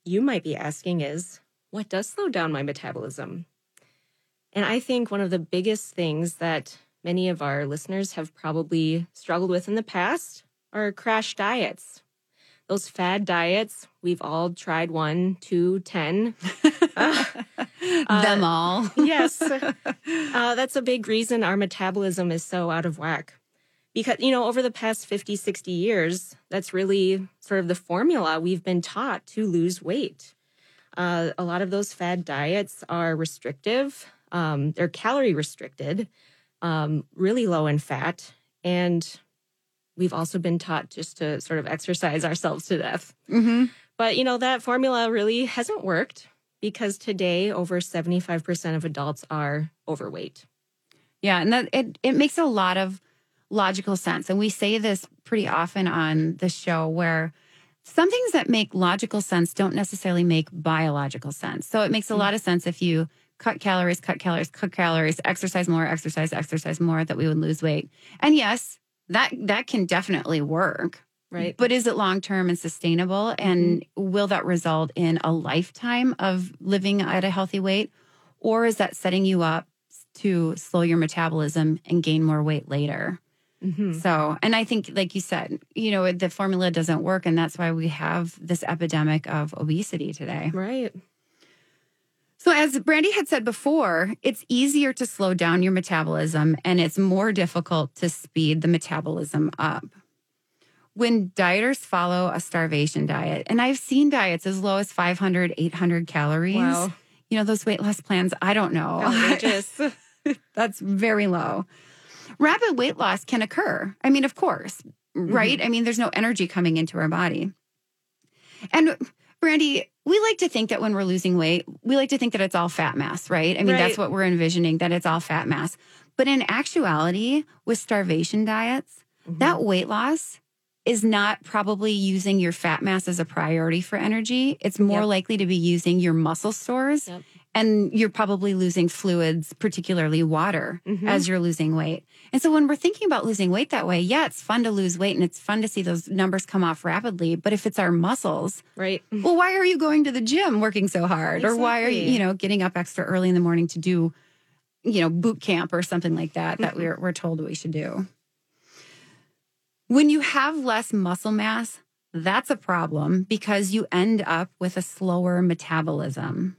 you 0.03 0.21
might 0.21 0.44
be 0.44 0.55
asking 0.55 1.01
is 1.01 1.41
what 1.69 1.89
does 1.89 2.07
slow 2.09 2.27
down 2.27 2.51
my 2.51 2.63
metabolism? 2.63 3.45
And 4.53 4.65
I 4.65 4.79
think 4.79 5.11
one 5.11 5.21
of 5.21 5.29
the 5.29 5.38
biggest 5.38 5.94
things 5.94 6.35
that 6.35 6.77
many 7.03 7.29
of 7.29 7.44
our 7.44 7.67
listeners 7.67 8.13
have 8.13 8.33
probably 8.33 9.05
struggled 9.13 9.51
with 9.51 9.67
in 9.67 9.75
the 9.75 9.83
past 9.83 10.44
are 10.73 10.91
crash 10.91 11.35
diets. 11.35 12.01
Those 12.67 12.89
fad 12.89 13.23
diets, 13.25 13.87
we've 14.01 14.21
all 14.21 14.49
tried 14.49 14.91
one, 14.91 15.37
two, 15.39 15.79
ten. 15.81 16.35
Uh, 18.09 18.21
Them 18.21 18.43
all. 18.43 18.89
yes. 18.97 19.41
Uh, 19.41 20.55
that's 20.55 20.75
a 20.75 20.81
big 20.81 21.07
reason 21.07 21.43
our 21.43 21.57
metabolism 21.57 22.31
is 22.31 22.43
so 22.43 22.69
out 22.69 22.85
of 22.85 22.99
whack. 22.99 23.33
Because, 23.93 24.17
you 24.19 24.29
know, 24.29 24.45
over 24.45 24.61
the 24.61 24.71
past 24.71 25.05
50, 25.05 25.35
60 25.35 25.71
years, 25.71 26.35
that's 26.49 26.73
really 26.73 27.27
sort 27.39 27.59
of 27.59 27.67
the 27.67 27.75
formula 27.75 28.39
we've 28.39 28.63
been 28.63 28.81
taught 28.81 29.25
to 29.27 29.45
lose 29.45 29.81
weight. 29.81 30.35
Uh, 30.95 31.29
a 31.37 31.43
lot 31.43 31.61
of 31.61 31.69
those 31.69 31.93
fad 31.93 32.25
diets 32.25 32.83
are 32.89 33.15
restrictive, 33.15 34.11
um, 34.31 34.71
they're 34.73 34.87
calorie 34.87 35.33
restricted, 35.33 36.07
um, 36.61 37.05
really 37.15 37.47
low 37.47 37.67
in 37.67 37.79
fat, 37.79 38.33
and 38.63 39.19
we've 39.97 40.13
also 40.13 40.39
been 40.39 40.59
taught 40.59 40.89
just 40.89 41.17
to 41.17 41.41
sort 41.41 41.59
of 41.59 41.67
exercise 41.67 42.23
ourselves 42.23 42.65
to 42.67 42.77
death. 42.77 43.13
Mm-hmm. 43.29 43.65
But, 43.97 44.15
you 44.15 44.23
know, 44.23 44.38
that 44.38 44.61
formula 44.61 45.11
really 45.11 45.45
hasn't 45.45 45.83
worked 45.83 46.27
because 46.61 46.97
today 46.97 47.51
over 47.51 47.79
75% 47.79 48.75
of 48.75 48.85
adults 48.85 49.25
are 49.29 49.71
overweight. 49.88 50.45
Yeah, 51.21 51.41
and 51.41 51.51
that 51.51 51.69
it 51.73 51.97
it 52.03 52.15
makes 52.15 52.38
a 52.38 52.45
lot 52.45 52.77
of 52.77 53.01
logical 53.49 53.95
sense. 53.95 54.29
And 54.29 54.38
we 54.38 54.49
say 54.49 54.77
this 54.77 55.07
pretty 55.23 55.47
often 55.47 55.88
on 55.88 56.38
the 56.38 56.49
show 56.49 56.88
where 56.88 57.33
some 57.83 58.11
things 58.11 58.33
that 58.33 58.49
make 58.49 58.73
logical 58.73 59.21
sense 59.21 59.53
don't 59.53 59.73
necessarily 59.73 60.23
make 60.23 60.49
biological 60.51 61.31
sense. 61.31 61.65
So 61.65 61.81
it 61.81 61.91
makes 61.91 62.11
a 62.11 62.15
lot 62.15 62.33
of 62.33 62.41
sense 62.41 62.67
if 62.67 62.81
you 62.81 63.07
cut 63.38 63.59
calories, 63.59 63.99
cut 64.01 64.19
calories, 64.19 64.49
cut 64.49 64.71
calories, 64.71 65.21
exercise 65.23 65.67
more, 65.67 65.85
exercise, 65.85 66.33
exercise 66.33 66.79
more, 66.79 67.05
that 67.05 67.17
we 67.17 67.27
would 67.27 67.38
lose 67.38 67.61
weight. 67.61 67.89
And 68.19 68.35
yes, 68.35 68.79
that 69.09 69.31
that 69.39 69.68
can 69.68 69.86
definitely 69.86 70.42
work. 70.42 71.04
Right. 71.30 71.56
But 71.57 71.71
is 71.71 71.88
it 71.88 71.98
long 71.98 72.21
term 72.21 72.50
and 72.50 72.57
sustainable? 72.57 73.36
And 73.38 73.86
will 73.95 74.27
that 74.27 74.45
result 74.45 74.92
in 74.95 75.19
a 75.24 75.31
lifetime 75.31 76.15
of 76.19 76.54
living 76.62 77.01
at 77.01 77.24
a 77.24 77.30
healthy 77.30 77.59
weight? 77.59 77.92
Or 78.39 78.65
is 78.65 78.77
that 78.77 78.95
setting 78.95 79.25
you 79.25 79.42
up 79.42 79.68
to 80.15 80.56
slow 80.56 80.81
your 80.81 80.98
metabolism 80.98 81.80
and 81.86 82.01
gain 82.01 82.24
more 82.24 82.42
weight 82.42 82.69
later? 82.69 83.19
Mhm. 83.63 84.01
So, 84.01 84.38
and 84.42 84.56
I 84.56 84.63
think, 84.63 84.92
like 84.94 85.15
you 85.15 85.21
said, 85.21 85.59
you 85.74 85.92
know, 85.92 86.12
the 86.12 86.30
formula 86.30 86.71
doesn't 86.71 87.01
work. 87.01 87.25
And 87.25 87.38
that's 87.38 87.57
why 87.57 87.71
we 87.71 87.88
have 87.89 88.38
this 88.39 88.63
epidemic 88.63 89.27
of 89.27 89.54
obesity 89.57 90.13
today. 90.13 90.51
Right. 90.54 90.94
So, 92.47 92.53
as 92.53 92.79
Brandy 92.79 93.11
had 93.11 93.27
said 93.27 93.44
before, 93.44 94.13
it's 94.21 94.45
easier 94.47 94.94
to 94.94 95.05
slow 95.05 95.33
down 95.33 95.63
your 95.63 95.73
metabolism 95.73 96.55
and 96.63 96.79
it's 96.79 96.97
more 96.97 97.33
difficult 97.33 97.94
to 97.95 98.07
speed 98.07 98.61
the 98.61 98.69
metabolism 98.69 99.51
up. 99.59 99.83
When 100.94 101.31
dieters 101.31 101.75
follow 101.75 102.31
a 102.33 102.39
starvation 102.39 103.05
diet, 103.05 103.47
and 103.47 103.61
I've 103.61 103.77
seen 103.77 104.09
diets 104.09 104.47
as 104.47 104.61
low 104.61 104.77
as 104.77 104.94
500, 104.94 105.55
800 105.57 106.07
calories. 106.07 106.55
Wow. 106.55 106.94
You 107.29 107.38
know, 107.38 107.44
those 107.44 107.65
weight 107.65 107.81
loss 107.81 107.99
plans, 107.99 108.33
I 108.41 108.53
don't 108.53 108.71
know. 108.71 109.01
Outrageous. 109.01 109.81
That's 110.55 110.79
very 110.79 111.27
low. 111.27 111.65
Rapid 112.39 112.77
weight 112.77 112.95
loss 112.95 113.25
can 113.25 113.41
occur. 113.41 113.94
I 114.05 114.09
mean, 114.09 114.23
of 114.23 114.35
course, 114.35 114.81
right? 115.13 115.57
Mm-hmm. 115.57 115.65
I 115.65 115.69
mean, 115.69 115.83
there's 115.83 115.99
no 115.99 116.11
energy 116.13 116.47
coming 116.47 116.77
into 116.77 116.97
our 116.97 117.09
body. 117.09 117.51
And 118.71 118.95
Brandy, 119.41 119.89
we 120.05 120.19
like 120.21 120.39
to 120.39 120.49
think 120.49 120.69
that 120.69 120.81
when 120.81 120.93
we're 120.93 121.03
losing 121.03 121.37
weight, 121.37 121.65
we 121.83 121.95
like 121.95 122.09
to 122.09 122.17
think 122.17 122.31
that 122.33 122.41
it's 122.41 122.56
all 122.56 122.69
fat 122.69 122.95
mass, 122.97 123.29
right? 123.29 123.57
I 123.59 123.63
mean, 123.63 123.75
that's 123.75 123.97
what 123.97 124.11
we're 124.11 124.23
envisioning, 124.25 124.79
that 124.79 124.91
it's 124.91 125.06
all 125.06 125.19
fat 125.19 125.47
mass. 125.47 125.77
But 126.17 126.27
in 126.27 126.44
actuality, 126.49 127.44
with 127.65 127.77
starvation 127.77 128.45
diets, 128.45 129.03
Mhm. 129.29 129.39
that 129.39 129.63
weight 129.63 129.87
loss 129.87 130.39
is 130.85 131.03
not 131.03 131.44
probably 131.44 131.91
using 131.91 132.39
your 132.39 132.53
fat 132.53 132.81
mass 132.81 133.07
as 133.07 133.19
a 133.19 133.25
priority 133.25 133.81
for 133.81 133.97
energy. 133.97 134.57
It's 134.61 134.79
more 134.79 135.01
Yep. 135.01 135.07
likely 135.09 135.37
to 135.37 135.45
be 135.45 135.56
using 135.56 135.99
your 135.99 136.13
muscle 136.13 136.53
stores. 136.53 137.07
Yep. 137.07 137.21
And 137.57 137.92
you're 137.92 138.09
probably 138.09 138.54
losing 138.54 138.87
fluids, 138.87 139.54
particularly 139.54 140.21
water, 140.23 140.81
Mhm. 140.85 141.07
as 141.07 141.28
you're 141.28 141.40
losing 141.40 141.76
weight. 141.76 142.04
And 142.31 142.42
so 142.42 142.52
when 142.54 142.68
we're 142.68 142.76
thinking 142.76 143.07
about 143.07 143.26
losing 143.26 143.49
weight 143.52 143.71
that 143.71 143.87
way, 143.87 143.99
yeah, 143.99 144.26
it's 144.26 144.42
fun 144.42 144.64
to 144.64 144.71
lose 144.71 144.97
weight 144.97 145.16
and 145.16 145.23
it's 145.23 145.40
fun 145.40 145.61
to 145.61 145.68
see 145.68 145.81
those 145.81 146.07
numbers 146.07 146.45
come 146.45 146.64
off 146.64 146.85
rapidly. 146.85 147.35
But 147.35 147.54
if 147.54 147.66
it's 147.66 147.80
our 147.80 147.92
muscles, 147.92 148.64
right. 148.76 149.02
well, 149.11 149.35
why 149.35 149.56
are 149.56 149.66
you 149.66 149.78
going 149.78 150.04
to 150.04 150.11
the 150.11 150.21
gym 150.21 150.61
working 150.61 150.87
so 150.87 151.07
hard? 151.07 151.44
Or 151.44 151.56
why 151.56 151.83
are 151.83 151.90
you, 151.90 152.04
you 152.11 152.19
know, 152.19 152.33
getting 152.33 152.61
up 152.61 152.78
extra 152.78 153.04
early 153.06 153.30
in 153.30 153.35
the 153.35 153.42
morning 153.42 153.68
to 153.69 153.80
do, 153.80 154.14
you 154.83 155.02
know, 155.02 155.09
boot 155.09 155.42
camp 155.42 155.73
or 155.73 155.81
something 155.81 156.16
like 156.16 156.33
that 156.33 156.59
that 156.59 156.76
we're 156.76 156.97
we're 156.99 157.11
told 157.11 157.42
we 157.42 157.56
should 157.56 157.71
do. 157.71 158.06
When 159.87 160.09
you 160.09 160.19
have 160.19 160.57
less 160.57 160.92
muscle 160.94 161.31
mass, 161.31 161.80
that's 162.14 162.49
a 162.49 162.56
problem 162.57 163.23
because 163.23 163.71
you 163.71 163.87
end 163.92 164.21
up 164.26 164.49
with 164.59 164.76
a 164.78 164.81
slower 164.81 165.42
metabolism. 165.42 166.57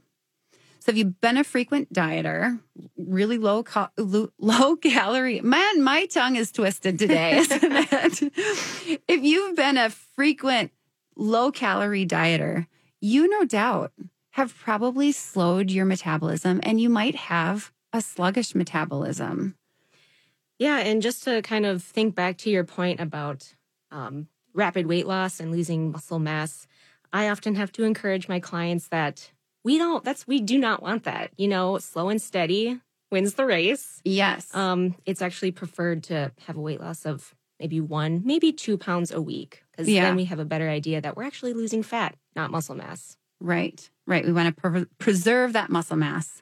So 0.89 0.93
if 0.93 0.97
you've 0.97 1.21
been 1.21 1.37
a 1.37 1.43
frequent 1.43 1.93
dieter, 1.93 2.59
really 2.97 3.37
low 3.37 3.63
lo- 3.95 4.31
low 4.39 4.75
calorie, 4.75 5.39
man, 5.39 5.83
my 5.83 6.07
tongue 6.07 6.35
is 6.35 6.51
twisted 6.51 6.97
today, 6.97 7.37
isn't 7.37 7.61
it? 7.61 8.99
if 9.07 9.23
you've 9.23 9.55
been 9.55 9.77
a 9.77 9.91
frequent 9.91 10.71
low 11.15 11.51
calorie 11.51 12.07
dieter, 12.07 12.65
you 13.01 13.29
no 13.29 13.45
doubt 13.45 13.91
have 14.31 14.57
probably 14.57 15.11
slowed 15.11 15.69
your 15.69 15.85
metabolism 15.85 16.59
and 16.63 16.81
you 16.81 16.89
might 16.89 17.15
have 17.15 17.71
a 17.93 18.01
sluggish 18.01 18.55
metabolism. 18.55 19.55
Yeah. 20.57 20.79
And 20.79 21.03
just 21.03 21.23
to 21.25 21.43
kind 21.43 21.67
of 21.67 21.83
think 21.83 22.15
back 22.15 22.39
to 22.39 22.49
your 22.49 22.63
point 22.63 22.99
about 22.99 23.53
um, 23.91 24.27
rapid 24.55 24.87
weight 24.87 25.05
loss 25.05 25.39
and 25.39 25.51
losing 25.51 25.91
muscle 25.91 26.17
mass, 26.17 26.65
I 27.13 27.29
often 27.29 27.53
have 27.53 27.71
to 27.73 27.83
encourage 27.83 28.27
my 28.27 28.39
clients 28.39 28.87
that 28.87 29.29
we 29.63 29.77
don't, 29.77 30.03
that's, 30.03 30.27
we 30.27 30.39
do 30.41 30.57
not 30.57 30.81
want 30.81 31.03
that. 31.03 31.31
You 31.37 31.47
know, 31.47 31.77
slow 31.77 32.09
and 32.09 32.21
steady 32.21 32.79
wins 33.11 33.33
the 33.33 33.45
race. 33.45 34.01
Yes. 34.05 34.53
Um, 34.55 34.95
it's 35.05 35.21
actually 35.21 35.51
preferred 35.51 36.03
to 36.05 36.31
have 36.45 36.57
a 36.57 36.61
weight 36.61 36.79
loss 36.79 37.05
of 37.05 37.33
maybe 37.59 37.81
one, 37.81 38.21
maybe 38.23 38.53
two 38.53 38.77
pounds 38.77 39.11
a 39.11 39.21
week. 39.21 39.63
Because 39.71 39.87
Yeah. 39.89 40.03
then 40.03 40.15
we 40.15 40.25
have 40.25 40.39
a 40.39 40.45
better 40.45 40.69
idea 40.69 41.01
that 41.01 41.17
we're 41.17 41.23
actually 41.23 41.53
losing 41.53 41.83
fat, 41.83 42.15
not 42.35 42.51
muscle 42.51 42.75
mass. 42.75 43.17
Right, 43.41 43.89
right. 44.05 44.25
We 44.25 44.31
want 44.33 44.55
to 44.55 44.61
pre- 44.61 44.85
preserve 44.97 45.53
that 45.53 45.69
muscle 45.69 45.97
mass. 45.97 46.41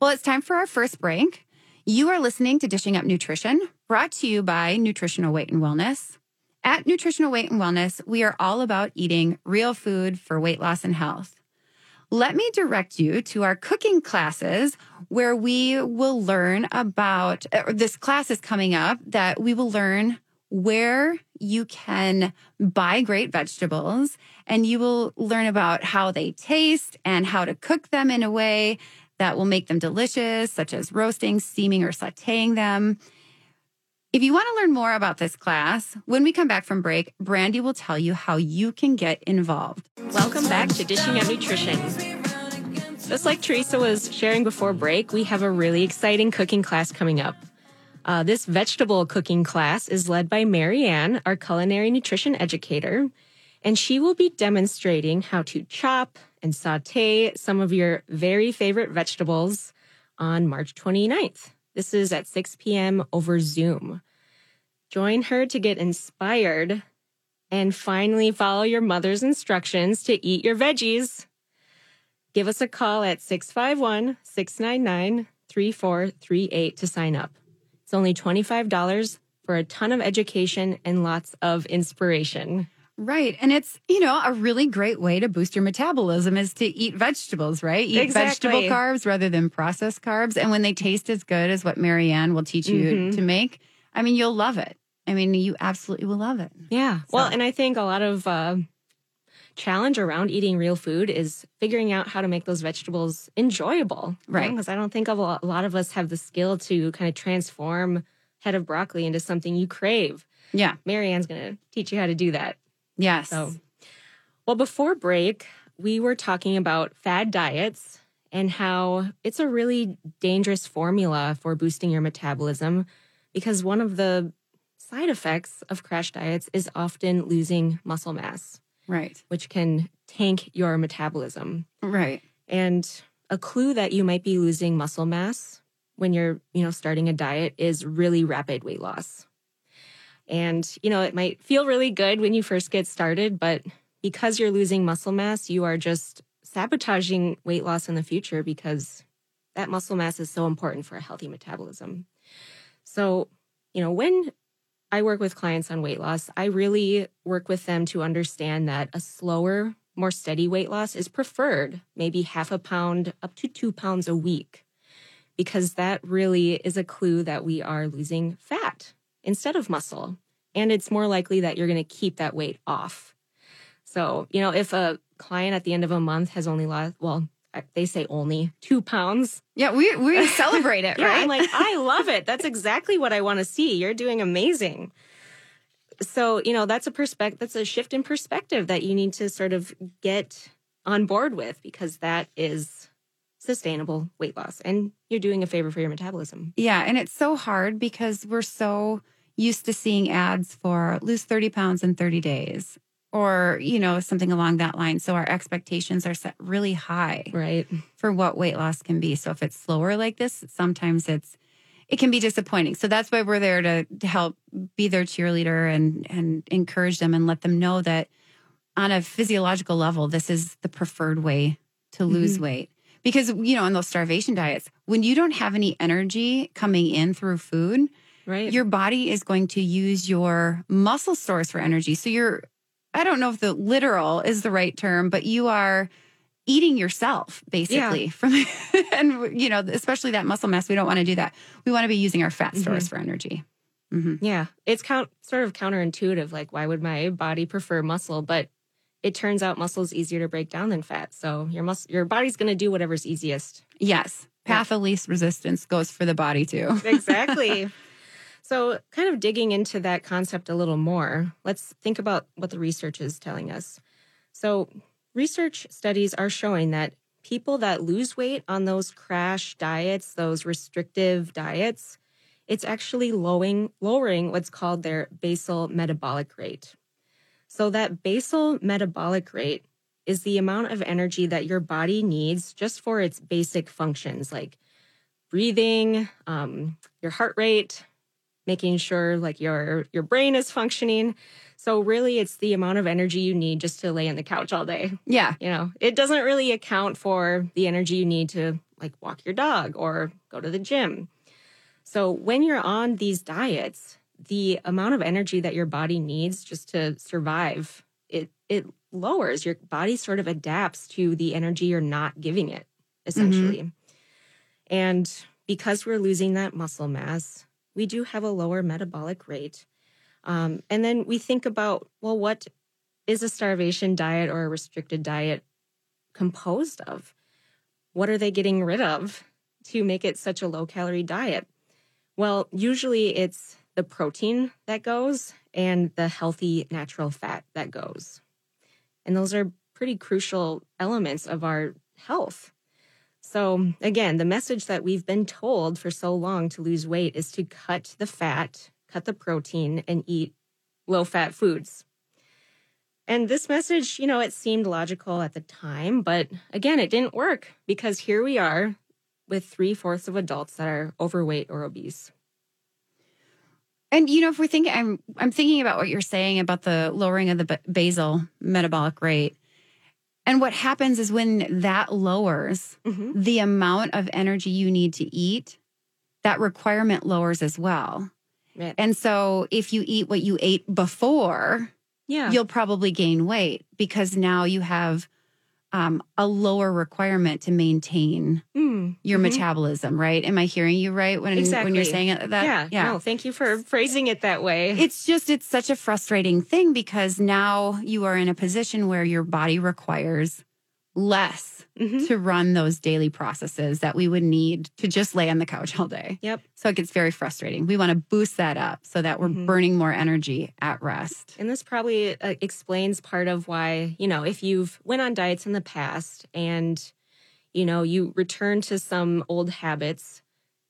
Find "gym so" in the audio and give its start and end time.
300.58-302.10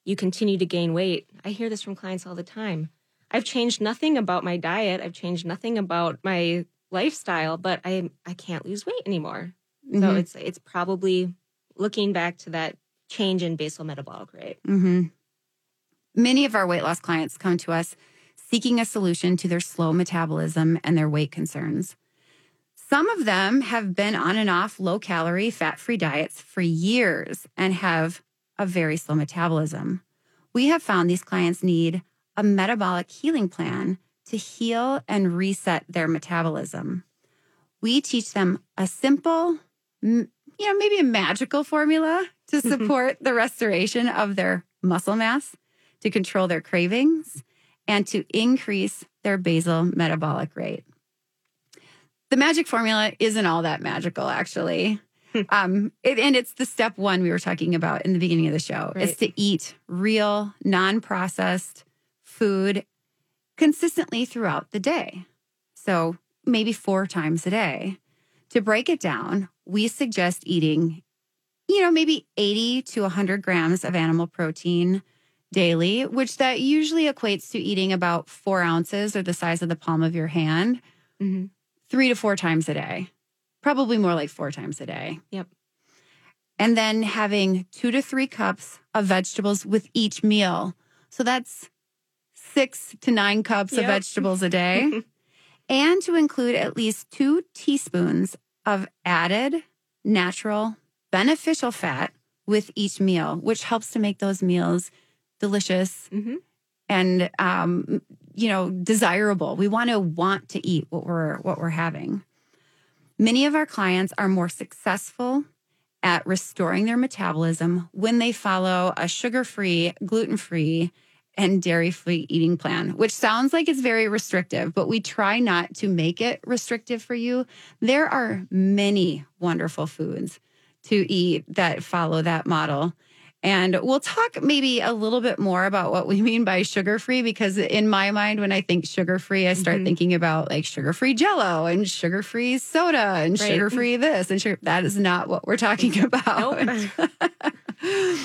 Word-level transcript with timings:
you 0.05 0.17
continue 0.17 0.59
to 0.59 0.67
gain 0.67 0.95
weight. 0.95 1.31
I 1.45 1.51
hear 1.51 1.69
this 1.69 1.83
from 1.83 1.95
clients 1.95 2.27
all 2.27 2.35
the 2.35 2.43
time. 2.43 2.91
I've 3.31 3.45
changed 3.45 3.81
nothing 3.81 4.19
about 4.19 4.45
my 4.45 4.57
diet. 4.57 5.01
I've 5.01 5.13
changed 5.13 5.47
nothing 5.47 5.79
about 5.79 6.19
my 6.23 6.67
lifestyle, 6.91 7.57
but 7.57 7.81
I 7.85 8.11
I 8.27 8.35
can't 8.35 8.67
lose 8.67 8.85
weight 8.85 9.03
anymore. 9.07 9.55
Mm-hmm. 9.89 10.03
So 10.03 10.15
it's 10.17 10.35
it's 10.35 10.59
probably 10.59 11.35
looking 11.77 12.13
back 12.13 12.39
to 12.39 12.51
that 12.51 12.77
change 13.09 13.43
in 13.43 13.57
basal 13.57 13.85
metabolic 13.85 14.33
rate. 14.33 14.59
Mm-hmm. 14.67 15.05
Many 16.15 16.45
of 16.45 16.55
our 16.55 16.67
weight 16.67 16.83
loss 16.83 17.01
clients 17.01 17.39
come 17.39 17.57
to 17.59 17.73
us 17.73 17.97
seeking 18.37 18.79
a 18.79 18.85
solution 18.85 19.37
to 19.39 19.49
their 19.49 19.61
slow 19.61 19.93
metabolism 19.93 20.79
and 20.85 20.97
their 20.97 21.09
weight 21.09 21.31
concerns. 21.31 21.97
Some 22.75 23.09
of 23.09 23.25
them 23.25 23.63
have 23.63 23.95
been 23.95 24.15
on 24.15 24.37
and 24.37 24.51
off 24.51 24.79
low 24.79 24.99
calorie, 24.99 25.51
fat 25.51 25.79
free 25.79 25.97
diets 25.97 26.43
for 26.43 26.61
years 26.61 27.47
and 27.57 27.73
have 27.73 28.23
a 28.59 28.67
very 28.67 28.99
slow 28.99 29.15
metabolism. 29.15 30.03
We 30.53 30.67
have 30.67 30.83
found 30.83 31.09
these 31.09 31.25
clients 31.25 31.63
need 31.63 32.03
a 32.37 32.43
metabolic 32.43 33.11
healing 33.11 33.49
plan 33.49 33.99
to 34.27 34.37
heal 34.37 35.03
and 35.09 35.37
reset 35.37 35.85
their 35.89 36.09
metabolism. 36.09 37.05
We 37.81 38.01
teach 38.01 38.33
them 38.33 38.63
a 38.77 38.87
simple, 38.87 39.59
you 40.03 40.29
know, 40.61 40.75
maybe 40.79 40.99
a 40.99 41.05
magical 41.05 41.65
formula 41.65 42.27
to 42.49 42.61
support 42.69 43.19
the 43.21 43.35
restoration 43.35 44.09
of 44.09 44.37
their 44.37 44.65
muscle 44.83 45.17
mass, 45.17 45.57
to 46.01 46.11
control 46.11 46.49
their 46.49 46.61
cravings, 46.61 47.45
and 47.87 48.07
to 48.09 48.25
increase 48.37 49.05
their 49.23 49.39
basal 49.39 49.85
metabolic 49.85 50.55
rate. 50.57 50.85
The 52.31 52.37
magic 52.37 52.67
formula 52.67 53.13
isn't 53.19 53.47
all 53.47 53.63
that 53.63 53.81
magical, 53.81 54.29
actually. 54.29 55.01
Hmm. 55.33 55.41
um, 55.49 55.93
it, 56.03 56.19
and 56.19 56.37
it's 56.37 56.55
the 56.55 56.67
step 56.67 56.99
one 56.99 57.23
we 57.23 57.31
were 57.31 57.39
talking 57.39 57.75
about 57.75 58.03
in 58.03 58.13
the 58.13 58.19
beginning 58.19 58.47
of 58.47 58.53
the 58.53 58.59
show 58.59 58.93
right. 58.95 59.09
is 59.09 59.17
to 59.19 59.33
eat 59.41 59.75
real, 59.89 60.55
non 60.65 61.01
processed 61.01 61.85
food 62.23 62.85
consistently 63.57 64.25
throughout 64.25 64.71
the 64.73 64.81
day. 64.81 65.25
So 65.75 66.17
maybe 66.45 66.73
four 66.73 67.07
times 67.07 67.47
a 67.47 67.51
day. 67.51 67.99
To 68.51 68.61
break 68.61 68.89
it 68.91 69.01
down, 69.01 69.49
we 69.67 69.89
suggest 69.89 70.43
eating, 70.47 71.03
you 71.69 71.81
know, 71.81 71.91
maybe 71.91 72.27
80 72.37 72.83
to 72.83 73.03
100 73.03 73.43
grams 73.43 73.85
of 73.85 73.95
animal 73.95 74.27
protein 74.27 75.03
daily, 75.53 76.07
which 76.07 76.39
that 76.39 76.61
usually 76.61 77.13
equates 77.13 77.51
to 77.51 77.59
eating 77.59 77.93
about 77.93 78.29
four 78.29 78.63
ounces 78.63 79.15
or 79.15 79.23
the 79.23 79.35
size 79.35 79.63
of 79.63 79.69
the 79.69 79.77
palm 79.77 80.03
of 80.03 80.15
your 80.15 80.27
hand, 80.29 80.81
mm-hmm. 81.21 81.47
three 81.89 82.09
to 82.09 82.15
four 82.15 82.37
times 82.37 82.69
a 82.69 82.75
day. 82.75 83.09
Probably 83.63 83.99
more 83.99 84.15
like 84.15 84.31
four 84.31 84.51
times 84.51 84.81
a 84.81 84.87
day. 84.87 85.21
Yep. 85.31 85.47
And 86.59 86.77
then 86.77 87.03
having 87.03 87.67
two 87.71 87.91
to 87.91 88.03
three 88.03 88.27
cups 88.27 88.81
of 88.95 89.05
vegetables 89.05 89.65
with 89.65 89.89
each 89.95 90.25
meal. 90.25 90.75
So 91.11 91.23
that's 91.23 91.71
six 92.35 92.97
to 93.03 93.11
nine 93.11 93.43
cups 93.43 93.73
yep. 93.73 93.83
of 93.83 93.87
vegetables 93.87 94.43
a 94.43 94.49
day. 94.49 95.03
and 95.69 96.03
to 96.03 96.15
include 96.15 96.57
at 96.57 96.77
least 96.77 97.11
two 97.11 97.43
teaspoons 97.55 98.37
of 98.67 98.89
added 99.05 99.63
natural 100.05 100.77
beneficial 101.11 101.71
fat 101.71 102.13
with 102.47 102.71
each 102.75 103.01
meal, 103.01 103.37
which 103.37 103.65
helps 103.65 103.91
to 103.93 103.99
make 103.99 104.19
those 104.19 104.43
meals 104.43 104.91
delicious 105.39 106.09
mm-hmm. 106.13 106.37
and 106.89 107.31
um, 107.39 108.03
you 108.35 108.49
know 108.49 108.71
desirable. 108.71 109.57
We 109.57 109.69
want 109.69 109.91
to 109.91 110.01
want 110.01 110.49
to 110.51 110.67
eat 110.67 110.87
what 110.91 111.07
we're 111.07 111.39
what 111.39 111.59
we're 111.59 111.71
having. 111.71 112.25
Many 113.19 113.47
of 113.47 113.55
our 113.55 113.67
clients 113.67 114.13
are 114.19 114.29
more 114.29 114.49
successful 114.49 115.45
at 116.03 116.27
restoring 116.27 116.87
their 116.87 116.97
metabolism 116.97 117.89
when 117.93 118.19
they 118.19 118.33
follow 118.33 118.93
a 118.97 119.07
sugar-free, 119.07 119.93
gluten-free, 120.05 120.91
and 121.37 121.63
dairy 121.63 121.91
free 121.91 122.27
eating 122.29 122.57
plan, 122.57 122.91
which 122.91 123.13
sounds 123.13 123.53
like 123.53 123.69
it's 123.69 123.81
very 123.81 124.09
restrictive, 124.09 124.75
but 124.75 124.89
we 124.89 125.01
try 125.01 125.39
not 125.39 125.75
to 125.75 125.89
make 125.89 126.21
it 126.21 126.41
restrictive 126.47 127.03
for 127.03 127.15
you. 127.15 127.47
There 127.81 128.07
are 128.07 128.47
many 128.51 129.25
wonderful 129.39 129.87
foods 129.87 130.41
to 130.85 131.11
eat 131.11 131.45
that 131.55 131.83
follow 131.83 132.23
that 132.23 132.47
model. 132.47 132.93
And 133.45 133.81
we'll 133.83 133.99
talk 133.99 134.41
maybe 134.41 134.81
a 134.81 134.93
little 134.93 135.21
bit 135.21 135.39
more 135.39 135.65
about 135.65 135.91
what 135.91 136.07
we 136.07 136.23
mean 136.23 136.45
by 136.45 136.63
sugar 136.63 136.99
free, 136.99 137.23
because 137.23 137.59
in 137.59 137.89
my 137.89 138.11
mind, 138.11 138.41
when 138.41 138.53
I 138.53 138.61
think 138.61 138.87
sugar 138.87 139.19
free, 139.19 139.49
I 139.49 139.55
start 139.55 139.79
mm-hmm. 139.79 139.85
thinking 139.87 140.15
about 140.15 140.51
like 140.51 140.65
sugar 140.65 140.93
free 140.93 141.15
jello 141.15 141.67
and 141.67 141.89
sugar 141.89 142.23
free 142.23 142.59
soda 142.59 142.99
and 142.99 143.41
right. 143.41 143.49
sugar 143.49 143.71
free 143.71 143.97
this 143.97 144.31
and 144.31 144.41
sugar. 144.41 144.59
That 144.63 144.85
is 144.85 144.97
not 144.97 145.29
what 145.29 145.47
we're 145.47 145.57
talking 145.57 145.99
about. 146.05 146.65
Nope. 146.65 147.11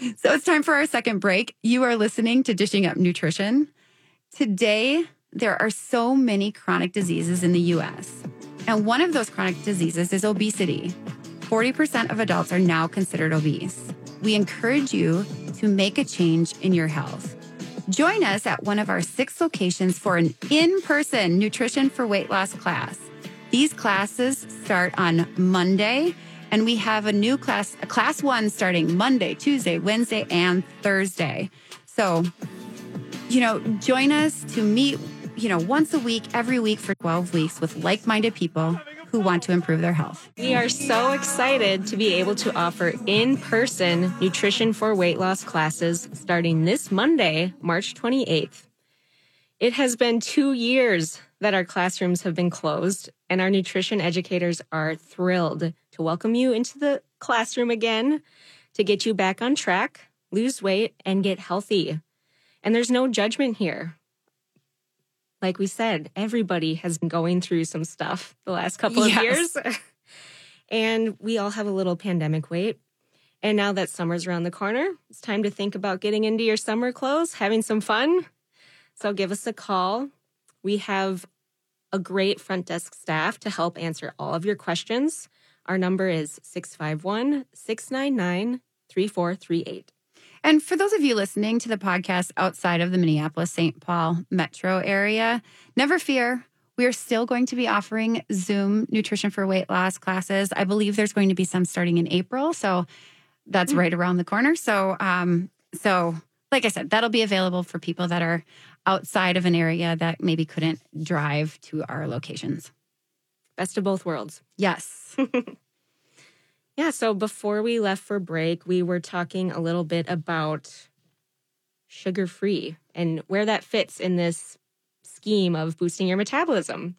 So 0.00 0.32
it's 0.32 0.46
time 0.46 0.62
for 0.62 0.72
our 0.72 0.86
second 0.86 1.18
break. 1.18 1.56
You 1.62 1.82
are 1.82 1.94
listening 1.94 2.42
to 2.44 2.54
Dishing 2.54 2.86
Up 2.86 2.96
Nutrition. 2.96 3.68
Today, 4.34 5.04
there 5.30 5.60
are 5.60 5.68
so 5.68 6.14
many 6.16 6.52
chronic 6.52 6.94
diseases 6.94 7.42
in 7.44 7.52
the 7.52 7.60
US, 7.74 8.22
and 8.66 8.86
one 8.86 9.02
of 9.02 9.12
those 9.12 9.28
chronic 9.28 9.62
diseases 9.62 10.14
is 10.14 10.24
obesity. 10.24 10.94
40% 11.40 12.10
of 12.10 12.18
adults 12.18 12.50
are 12.50 12.58
now 12.58 12.86
considered 12.86 13.34
obese. 13.34 13.92
We 14.22 14.34
encourage 14.34 14.94
you 14.94 15.26
to 15.58 15.68
make 15.68 15.98
a 15.98 16.04
change 16.04 16.54
in 16.62 16.72
your 16.72 16.88
health. 16.88 17.36
Join 17.90 18.24
us 18.24 18.46
at 18.46 18.62
one 18.62 18.78
of 18.78 18.88
our 18.88 19.02
six 19.02 19.38
locations 19.38 19.98
for 19.98 20.16
an 20.16 20.34
in 20.48 20.80
person 20.80 21.38
nutrition 21.38 21.90
for 21.90 22.06
weight 22.06 22.30
loss 22.30 22.54
class. 22.54 22.98
These 23.50 23.74
classes 23.74 24.46
start 24.64 24.94
on 24.96 25.28
Monday, 25.36 26.14
and 26.50 26.64
we 26.64 26.76
have 26.76 27.06
a 27.06 27.12
new 27.12 27.38
class, 27.38 27.76
a 27.82 27.86
class 27.86 28.22
one 28.22 28.50
starting 28.50 28.96
Monday, 28.96 29.34
Tuesday, 29.34 29.78
Wednesday, 29.78 30.26
and 30.30 30.64
Thursday. 30.82 31.50
So, 31.86 32.24
you 33.28 33.40
know, 33.40 33.60
join 33.78 34.12
us 34.12 34.44
to 34.54 34.62
meet, 34.62 34.98
you 35.36 35.48
know, 35.48 35.58
once 35.58 35.94
a 35.94 35.98
week, 35.98 36.24
every 36.34 36.58
week 36.58 36.78
for 36.78 36.94
12 36.94 37.34
weeks 37.34 37.60
with 37.60 37.76
like 37.84 38.06
minded 38.06 38.34
people 38.34 38.80
who 39.10 39.20
want 39.20 39.42
to 39.42 39.52
improve 39.52 39.80
their 39.80 39.92
health. 39.92 40.30
We 40.38 40.54
are 40.54 40.68
so 40.68 41.12
excited 41.12 41.86
to 41.88 41.96
be 41.96 42.14
able 42.14 42.36
to 42.36 42.54
offer 42.56 42.92
in 43.06 43.36
person 43.36 44.12
nutrition 44.20 44.72
for 44.72 44.94
weight 44.94 45.18
loss 45.18 45.42
classes 45.42 46.08
starting 46.12 46.64
this 46.64 46.92
Monday, 46.92 47.52
March 47.60 47.94
28th. 47.94 48.66
It 49.58 49.72
has 49.74 49.96
been 49.96 50.20
two 50.20 50.52
years 50.52 51.20
that 51.40 51.54
our 51.54 51.64
classrooms 51.64 52.22
have 52.22 52.34
been 52.34 52.50
closed, 52.50 53.10
and 53.30 53.40
our 53.40 53.48
nutrition 53.48 53.98
educators 54.00 54.60
are 54.70 54.94
thrilled 54.94 55.72
to 55.92 56.02
welcome 56.02 56.34
you 56.34 56.52
into 56.52 56.78
the 56.78 57.02
classroom 57.20 57.70
again 57.70 58.22
to 58.74 58.84
get 58.84 59.06
you 59.06 59.14
back 59.14 59.40
on 59.40 59.54
track, 59.54 60.10
lose 60.30 60.60
weight, 60.60 60.94
and 61.06 61.24
get 61.24 61.38
healthy. 61.38 62.00
And 62.62 62.74
there's 62.74 62.90
no 62.90 63.08
judgment 63.08 63.56
here 63.56 63.96
like 65.42 65.58
we 65.58 65.66
said, 65.66 66.10
everybody 66.14 66.74
has 66.74 66.98
been 66.98 67.08
going 67.08 67.40
through 67.40 67.64
some 67.64 67.84
stuff 67.84 68.36
the 68.44 68.52
last 68.52 68.76
couple 68.76 69.02
of 69.02 69.08
yes. 69.08 69.22
years. 69.22 69.56
and 70.68 71.16
we 71.18 71.38
all 71.38 71.50
have 71.50 71.66
a 71.66 71.70
little 71.72 71.96
pandemic 71.96 72.50
weight. 72.50 72.78
And 73.42 73.56
now 73.56 73.72
that 73.72 73.88
summer's 73.88 74.26
around 74.26 74.42
the 74.42 74.50
corner, 74.50 74.86
it's 75.08 75.20
time 75.20 75.42
to 75.44 75.50
think 75.50 75.74
about 75.74 76.00
getting 76.00 76.24
into 76.24 76.44
your 76.44 76.58
summer 76.58 76.92
clothes, 76.92 77.34
having 77.34 77.62
some 77.62 77.80
fun. 77.80 78.26
So 78.94 79.14
give 79.14 79.32
us 79.32 79.46
a 79.46 79.52
call. 79.54 80.08
We 80.62 80.76
have 80.78 81.26
a 81.92 81.98
great 81.98 82.40
front 82.40 82.66
desk 82.66 82.94
staff 82.94 83.38
to 83.40 83.50
help 83.50 83.78
answer 83.78 84.14
all 84.18 84.34
of 84.34 84.44
your 84.44 84.56
questions. 84.56 85.28
Our 85.66 85.78
number 85.78 86.08
is 86.08 86.40
651 86.42 87.46
699 87.52 88.60
3438. 88.88 89.92
And 90.42 90.62
for 90.62 90.76
those 90.76 90.92
of 90.92 91.02
you 91.02 91.14
listening 91.14 91.58
to 91.60 91.68
the 91.68 91.76
podcast 91.76 92.32
outside 92.36 92.80
of 92.80 92.90
the 92.90 92.98
Minneapolis 92.98 93.50
St. 93.50 93.78
Paul 93.80 94.24
metro 94.30 94.78
area, 94.78 95.42
never 95.76 95.98
fear. 95.98 96.46
We 96.78 96.86
are 96.86 96.92
still 96.92 97.26
going 97.26 97.44
to 97.46 97.56
be 97.56 97.68
offering 97.68 98.24
Zoom 98.32 98.86
nutrition 98.90 99.30
for 99.30 99.46
weight 99.46 99.68
loss 99.68 99.98
classes. 99.98 100.50
I 100.56 100.64
believe 100.64 100.96
there's 100.96 101.12
going 101.12 101.28
to 101.28 101.34
be 101.34 101.44
some 101.44 101.66
starting 101.66 101.98
in 101.98 102.10
April. 102.10 102.54
So 102.54 102.86
that's 103.46 103.72
mm-hmm. 103.72 103.80
right 103.80 103.94
around 103.94 104.16
the 104.16 104.24
corner. 104.24 104.56
So, 104.56 104.96
um, 104.98 105.50
so 105.74 106.14
like 106.50 106.64
I 106.64 106.68
said, 106.68 106.90
that'll 106.90 107.10
be 107.10 107.22
available 107.22 107.62
for 107.62 107.78
people 107.78 108.08
that 108.08 108.22
are 108.22 108.44
outside 108.86 109.36
of 109.36 109.46
an 109.46 109.54
area 109.54 109.96
that 109.96 110.22
maybe 110.22 110.44
couldn't 110.44 110.80
drive 111.02 111.60
to 111.62 111.84
our 111.88 112.06
locations. 112.06 112.72
Best 113.56 113.76
of 113.76 113.84
both 113.84 114.04
worlds. 114.04 114.42
Yes. 114.56 115.16
Yeah, 116.80 116.88
so 116.88 117.12
before 117.12 117.62
we 117.62 117.78
left 117.78 118.02
for 118.02 118.18
break, 118.18 118.66
we 118.66 118.82
were 118.82 119.00
talking 119.00 119.52
a 119.52 119.60
little 119.60 119.84
bit 119.84 120.08
about 120.08 120.88
sugar 121.88 122.26
free 122.26 122.78
and 122.94 123.22
where 123.26 123.44
that 123.44 123.64
fits 123.64 124.00
in 124.00 124.16
this 124.16 124.56
scheme 125.04 125.54
of 125.54 125.76
boosting 125.76 126.08
your 126.08 126.16
metabolism. 126.16 126.96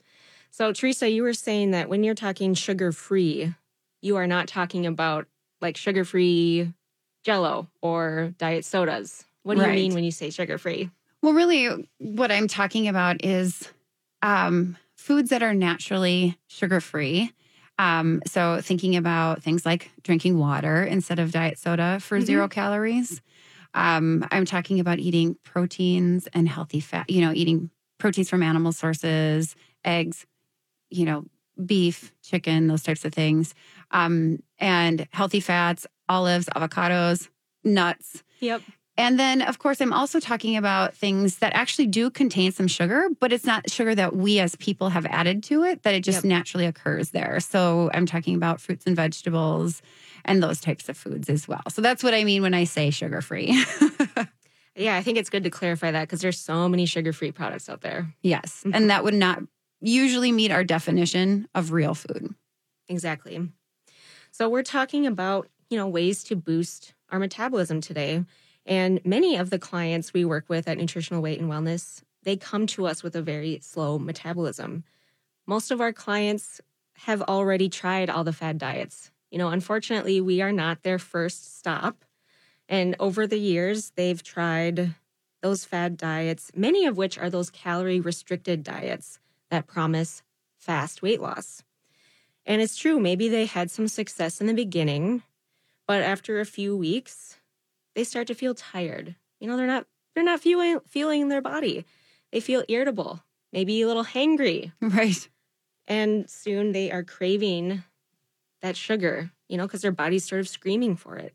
So, 0.52 0.72
Teresa, 0.72 1.10
you 1.10 1.24
were 1.24 1.34
saying 1.34 1.72
that 1.72 1.90
when 1.90 2.04
you're 2.04 2.14
talking 2.14 2.54
sugar 2.54 2.92
free, 2.92 3.56
you 4.04 4.18
are 4.18 4.28
not 4.28 4.48
talking 4.48 4.86
about 4.86 5.26
like 5.62 5.78
sugar 5.78 6.06
free 6.06 6.72
jello 7.24 7.68
or 7.82 8.36
diet 8.38 8.66
sodas. 8.66 9.26
What 9.42 9.56
do 9.56 9.62
right. 9.62 9.70
you 9.70 9.84
mean 9.84 9.96
when 9.96 10.04
you 10.04 10.12
say 10.12 10.30
sugar 10.30 10.60
free? 10.60 10.92
Well, 11.22 11.34
really, 11.34 11.90
what 12.00 12.32
I'm 12.32 12.48
talking 12.48 12.88
about 12.88 13.24
is 13.24 13.70
um, 14.22 14.78
foods 14.96 15.30
that 15.30 15.44
are 15.44 15.54
naturally 15.54 16.38
sugar 16.48 16.82
free 16.82 17.32
um, 17.82 18.22
so 18.28 18.62
thinking 18.62 18.96
about 18.96 19.42
things 19.42 19.66
like 19.66 19.90
drinking 20.04 20.38
water 20.38 20.84
instead 20.84 21.18
of 21.18 21.32
diet 21.32 21.58
soda 21.58 22.00
for 22.00 22.18
mm-hmm. 22.18 22.26
zero 22.26 22.48
calories. 22.48 23.22
Um, 23.74 24.24
I'm 24.32 24.46
talking 24.46 24.80
about 24.80 25.00
eating 25.00 25.36
proteins 25.44 26.28
and 26.32 26.48
healthy 26.48 26.80
fat, 26.80 27.10
you 27.10 27.22
know, 27.22 27.32
eating 27.34 27.72
proteins 27.98 28.30
from 28.30 28.44
animal 28.44 28.72
sources, 28.72 29.56
eggs, 29.84 30.28
you 30.92 31.06
know, 31.06 31.26
beef, 31.66 32.12
chicken, 32.22 32.68
those 32.68 32.84
types 32.84 33.04
of 33.04 33.14
things. 33.14 33.56
Um, 33.90 34.44
and 34.60 35.08
healthy 35.12 35.40
fats, 35.40 35.88
olives, 36.08 36.48
avocados, 36.56 37.30
nuts. 37.64 38.24
Yep. 38.42 38.62
And 39.02 39.20
then, 39.20 39.42
of 39.42 39.58
course, 39.58 39.82
I'm 39.82 39.94
also 39.94 40.20
talking 40.20 40.56
about 40.56 40.94
things 40.94 41.38
that 41.38 41.54
actually 41.56 41.88
do 41.88 42.12
contain 42.12 42.52
some 42.52 42.68
sugar, 42.68 43.08
but 43.20 43.34
it's 43.34 43.46
not 43.46 43.68
sugar 43.68 43.96
that 43.96 44.16
we 44.16 44.40
as 44.40 44.56
people 44.58 44.90
have 44.90 45.08
added 45.08 45.42
to 45.46 45.64
it, 45.64 45.82
that 45.82 45.96
it 45.96 46.04
just 46.04 46.18
yep. 46.18 46.26
naturally 46.26 46.68
occurs 46.68 47.10
there. 47.10 47.40
So 47.40 47.90
I'm 47.96 48.06
talking 48.06 48.36
about 48.36 48.62
fruits 48.62 48.86
and 48.86 48.96
vegetables 48.96 49.82
and 50.24 50.44
those 50.44 50.62
types 50.62 50.88
of 50.88 50.96
foods 50.96 51.30
as 51.30 51.48
well. 51.48 51.64
So 51.70 51.82
that's 51.82 52.04
what 52.04 52.14
I 52.14 52.24
mean 52.24 52.44
when 52.44 52.54
I 52.54 52.66
say 52.66 52.92
sugar 52.92 53.22
free. 53.22 53.66
yeah, 54.76 54.96
I 54.96 55.02
think 55.02 55.18
it's 55.18 55.32
good 55.32 55.46
to 55.46 55.50
clarify 55.50 55.90
that 55.90 56.02
because 56.02 56.22
there's 56.22 56.40
so 56.40 56.70
many 56.70 56.86
sugar 56.86 57.12
free 57.12 57.32
products 57.32 57.70
out 57.70 57.82
there. 57.82 58.14
Yes. 58.22 58.62
Mm-hmm. 58.64 58.76
And 58.76 58.90
that 58.92 59.04
would 59.04 59.16
not 59.16 59.42
usually 59.80 60.32
meet 60.32 60.52
our 60.52 60.64
definition 60.64 61.48
of 61.56 61.72
real 61.72 61.96
food. 61.96 62.36
Exactly. 62.88 63.50
So 64.30 64.48
we're 64.48 64.62
talking 64.62 65.08
about, 65.08 65.48
you 65.72 65.78
know, 65.78 65.88
ways 65.88 66.24
to 66.26 66.36
boost 66.36 66.94
our 67.10 67.18
metabolism 67.18 67.82
today. 67.82 68.24
And 68.66 69.02
many 69.04 69.36
of 69.38 69.50
the 69.50 69.60
clients 69.60 70.14
we 70.14 70.26
work 70.26 70.46
with 70.48 70.68
at 70.68 70.78
Nutritional 70.78 71.22
Weight 71.22 71.40
and 71.40 71.50
Wellness, 71.50 72.02
they 72.24 72.38
come 72.38 72.68
to 72.68 72.86
us 72.86 73.02
with 73.04 73.16
a 73.16 73.22
very 73.22 73.60
slow 73.62 73.98
metabolism. 73.98 74.84
Most 75.48 75.72
of 75.72 75.82
our 75.82 75.94
clients 75.94 76.62
have 76.94 77.22
already 77.24 77.70
tried 77.70 78.10
all 78.10 78.24
the 78.24 78.34
fad 78.34 78.58
diets. 78.58 79.12
You 79.32 79.40
know, 79.40 79.50
unfortunately, 79.50 80.22
we 80.22 80.42
are 80.42 80.52
not 80.52 80.84
their 80.84 81.00
first 81.00 81.58
stop. 81.58 82.06
And 82.70 82.96
over 83.00 83.26
the 83.26 83.40
years, 83.40 83.92
they've 83.96 84.22
tried 84.22 84.94
those 85.42 85.66
fad 85.66 85.98
diets, 85.98 86.52
many 86.56 86.86
of 86.86 86.98
which 86.98 87.18
are 87.18 87.30
those 87.30 87.50
calorie 87.50 88.00
restricted 88.00 88.64
diets 88.64 89.20
that 89.50 89.68
promise 89.68 90.22
fast 90.58 91.02
weight 91.02 91.20
loss. 91.20 91.64
And 92.46 92.62
it's 92.62 92.78
true, 92.78 93.00
maybe 93.00 93.28
they 93.30 93.46
had 93.46 93.72
some 93.72 93.88
success 93.88 94.40
in 94.42 94.48
the 94.48 94.54
beginning, 94.54 95.24
but 95.88 96.02
after 96.02 96.40
a 96.40 96.46
few 96.46 96.78
weeks, 96.78 97.38
they 97.96 98.04
start 98.04 98.28
to 98.28 98.36
feel 98.36 98.54
tired. 98.56 99.16
You 99.40 99.48
know, 99.48 99.58
they're 99.58 99.68
not 99.68 99.88
they're 100.14 100.24
not 100.24 100.40
feeling 100.40 100.80
feeling 100.88 101.28
their 101.30 101.42
body. 101.42 101.86
They 102.32 102.40
feel 102.40 102.64
irritable, 102.68 103.24
maybe 103.52 103.82
a 103.82 103.88
little 103.88 104.06
hangry. 104.06 104.72
Right. 104.82 105.28
And 105.88 106.30
soon 106.30 106.72
they 106.72 106.92
are 106.92 107.04
craving 107.04 107.84
that 108.62 108.78
sugar, 108.78 109.32
you 109.50 109.58
know, 109.58 109.66
because 109.66 109.82
their 109.82 109.92
body's 109.92 110.24
sort 110.24 110.40
of 110.40 110.48
screaming 110.48 110.96
for 110.96 111.18
it. 111.18 111.34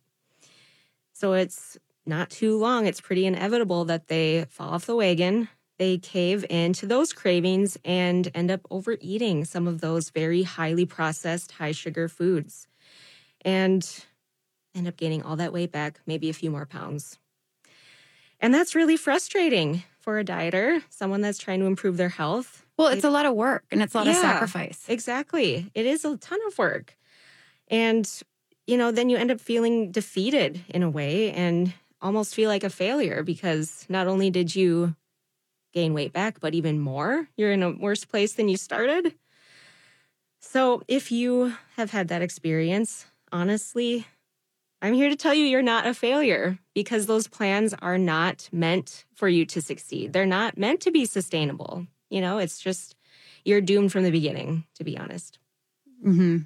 So 1.13 1.33
it's 1.35 1.77
not 2.07 2.31
too 2.31 2.57
long. 2.57 2.87
It's 2.87 3.01
pretty 3.01 3.27
inevitable 3.27 3.85
that 3.87 4.09
they 4.09 4.47
fall 4.49 4.71
off 4.71 4.87
the 4.87 4.97
wagon. 4.97 5.49
They 5.79 5.99
cave 5.99 6.47
into 6.49 6.87
those 6.87 7.13
cravings 7.13 7.77
and 7.85 8.31
end 8.35 8.51
up 8.51 8.61
overeating 8.71 9.45
some 9.45 9.67
of 9.67 9.81
those 9.81 10.11
very 10.11 10.43
highly 10.43 10.87
processed, 10.87 11.53
high 11.53 11.73
sugar 11.73 12.09
foods. 12.09 12.67
And 13.43 13.87
end 14.77 14.87
up 14.87 14.97
gaining 14.97 15.23
all 15.23 15.37
that 15.37 15.53
weight 15.53 15.73
back, 15.73 16.01
maybe 16.07 16.29
a 16.29 16.35
few 16.35 16.51
more 16.51 16.67
pounds. 16.67 17.19
And 18.41 18.53
that's 18.53 18.75
really 18.75 18.97
frustrating 18.97 19.83
for 19.99 20.19
a 20.19 20.25
dieter, 20.25 20.83
someone 20.91 21.21
that's 21.21 21.39
trying 21.39 21.61
to 21.61 21.67
improve 21.67 21.97
their 21.97 22.11
health. 22.11 22.65
Well, 22.77 22.89
it's 22.89 23.05
a 23.05 23.11
lot 23.11 23.25
of 23.25 23.35
work 23.35 23.65
and 23.71 23.83
it's 23.83 23.95
a 23.95 23.99
lot 23.99 24.07
yeah, 24.07 24.13
of 24.13 24.19
sacrifice. 24.19 24.85
Exactly. 24.89 25.71
It 25.75 25.87
is 25.87 26.05
a 26.05 26.17
ton 26.19 26.39
of 26.47 26.59
work. 26.59 26.97
And, 27.69 28.09
you 28.67 28.77
know, 28.77 28.93
then 28.93 29.09
you 29.09 29.17
end 29.17 29.31
up 29.31 29.41
feeling 29.41 29.91
defeated 29.91 30.63
in 30.69 30.83
a 30.83 30.91
way 30.91 31.33
and 31.33 31.73
almost 32.03 32.35
feel 32.35 32.51
like 32.51 32.63
a 32.63 32.71
failure 32.71 33.23
because 33.23 33.87
not 33.89 34.07
only 34.07 34.31
did 34.31 34.55
you 34.55 34.95
gain 35.73 35.95
weight 35.95 36.13
back, 36.13 36.39
but 36.41 36.55
even 36.55 36.79
more, 36.79 37.29
you're 37.37 37.53
in 37.53 37.63
a 37.63 37.71
worse 37.71 38.05
place 38.05 38.35
than 38.35 38.49
you 38.49 38.57
started. 38.57 39.15
So 40.41 40.83
if 40.87 41.11
you 41.11 41.55
have 41.77 41.91
had 41.91 42.09
that 42.09 42.23
experience, 42.23 43.07
honestly, 43.33 44.07
I'm 44.83 44.95
here 44.95 45.09
to 45.09 45.17
tell 45.17 45.35
you 45.35 45.45
you're 45.45 45.63
not 45.63 45.87
a 45.87 45.95
failure 45.95 46.59
because 46.75 47.07
those 47.07 47.29
plans 47.29 47.75
are 47.81 47.99
not 47.99 48.49
meant 48.53 49.05
for 49.15 49.29
you 49.29 49.47
to 49.47 49.63
succeed. 49.63 50.13
They're 50.13 50.27
not 50.27 50.59
meant 50.59 50.81
to 50.83 50.91
be 50.91 51.07
sustainable. 51.07 51.87
You 52.11 52.21
know, 52.21 52.39
it's 52.39 52.61
just 52.61 52.95
you're 53.45 53.61
doomed 53.61 53.93
from 53.93 54.05
the 54.05 54.11
beginning, 54.11 54.65
to 54.75 54.85
be 54.85 54.99
honest. 54.99 55.39
Mm-hmm. 56.05 56.39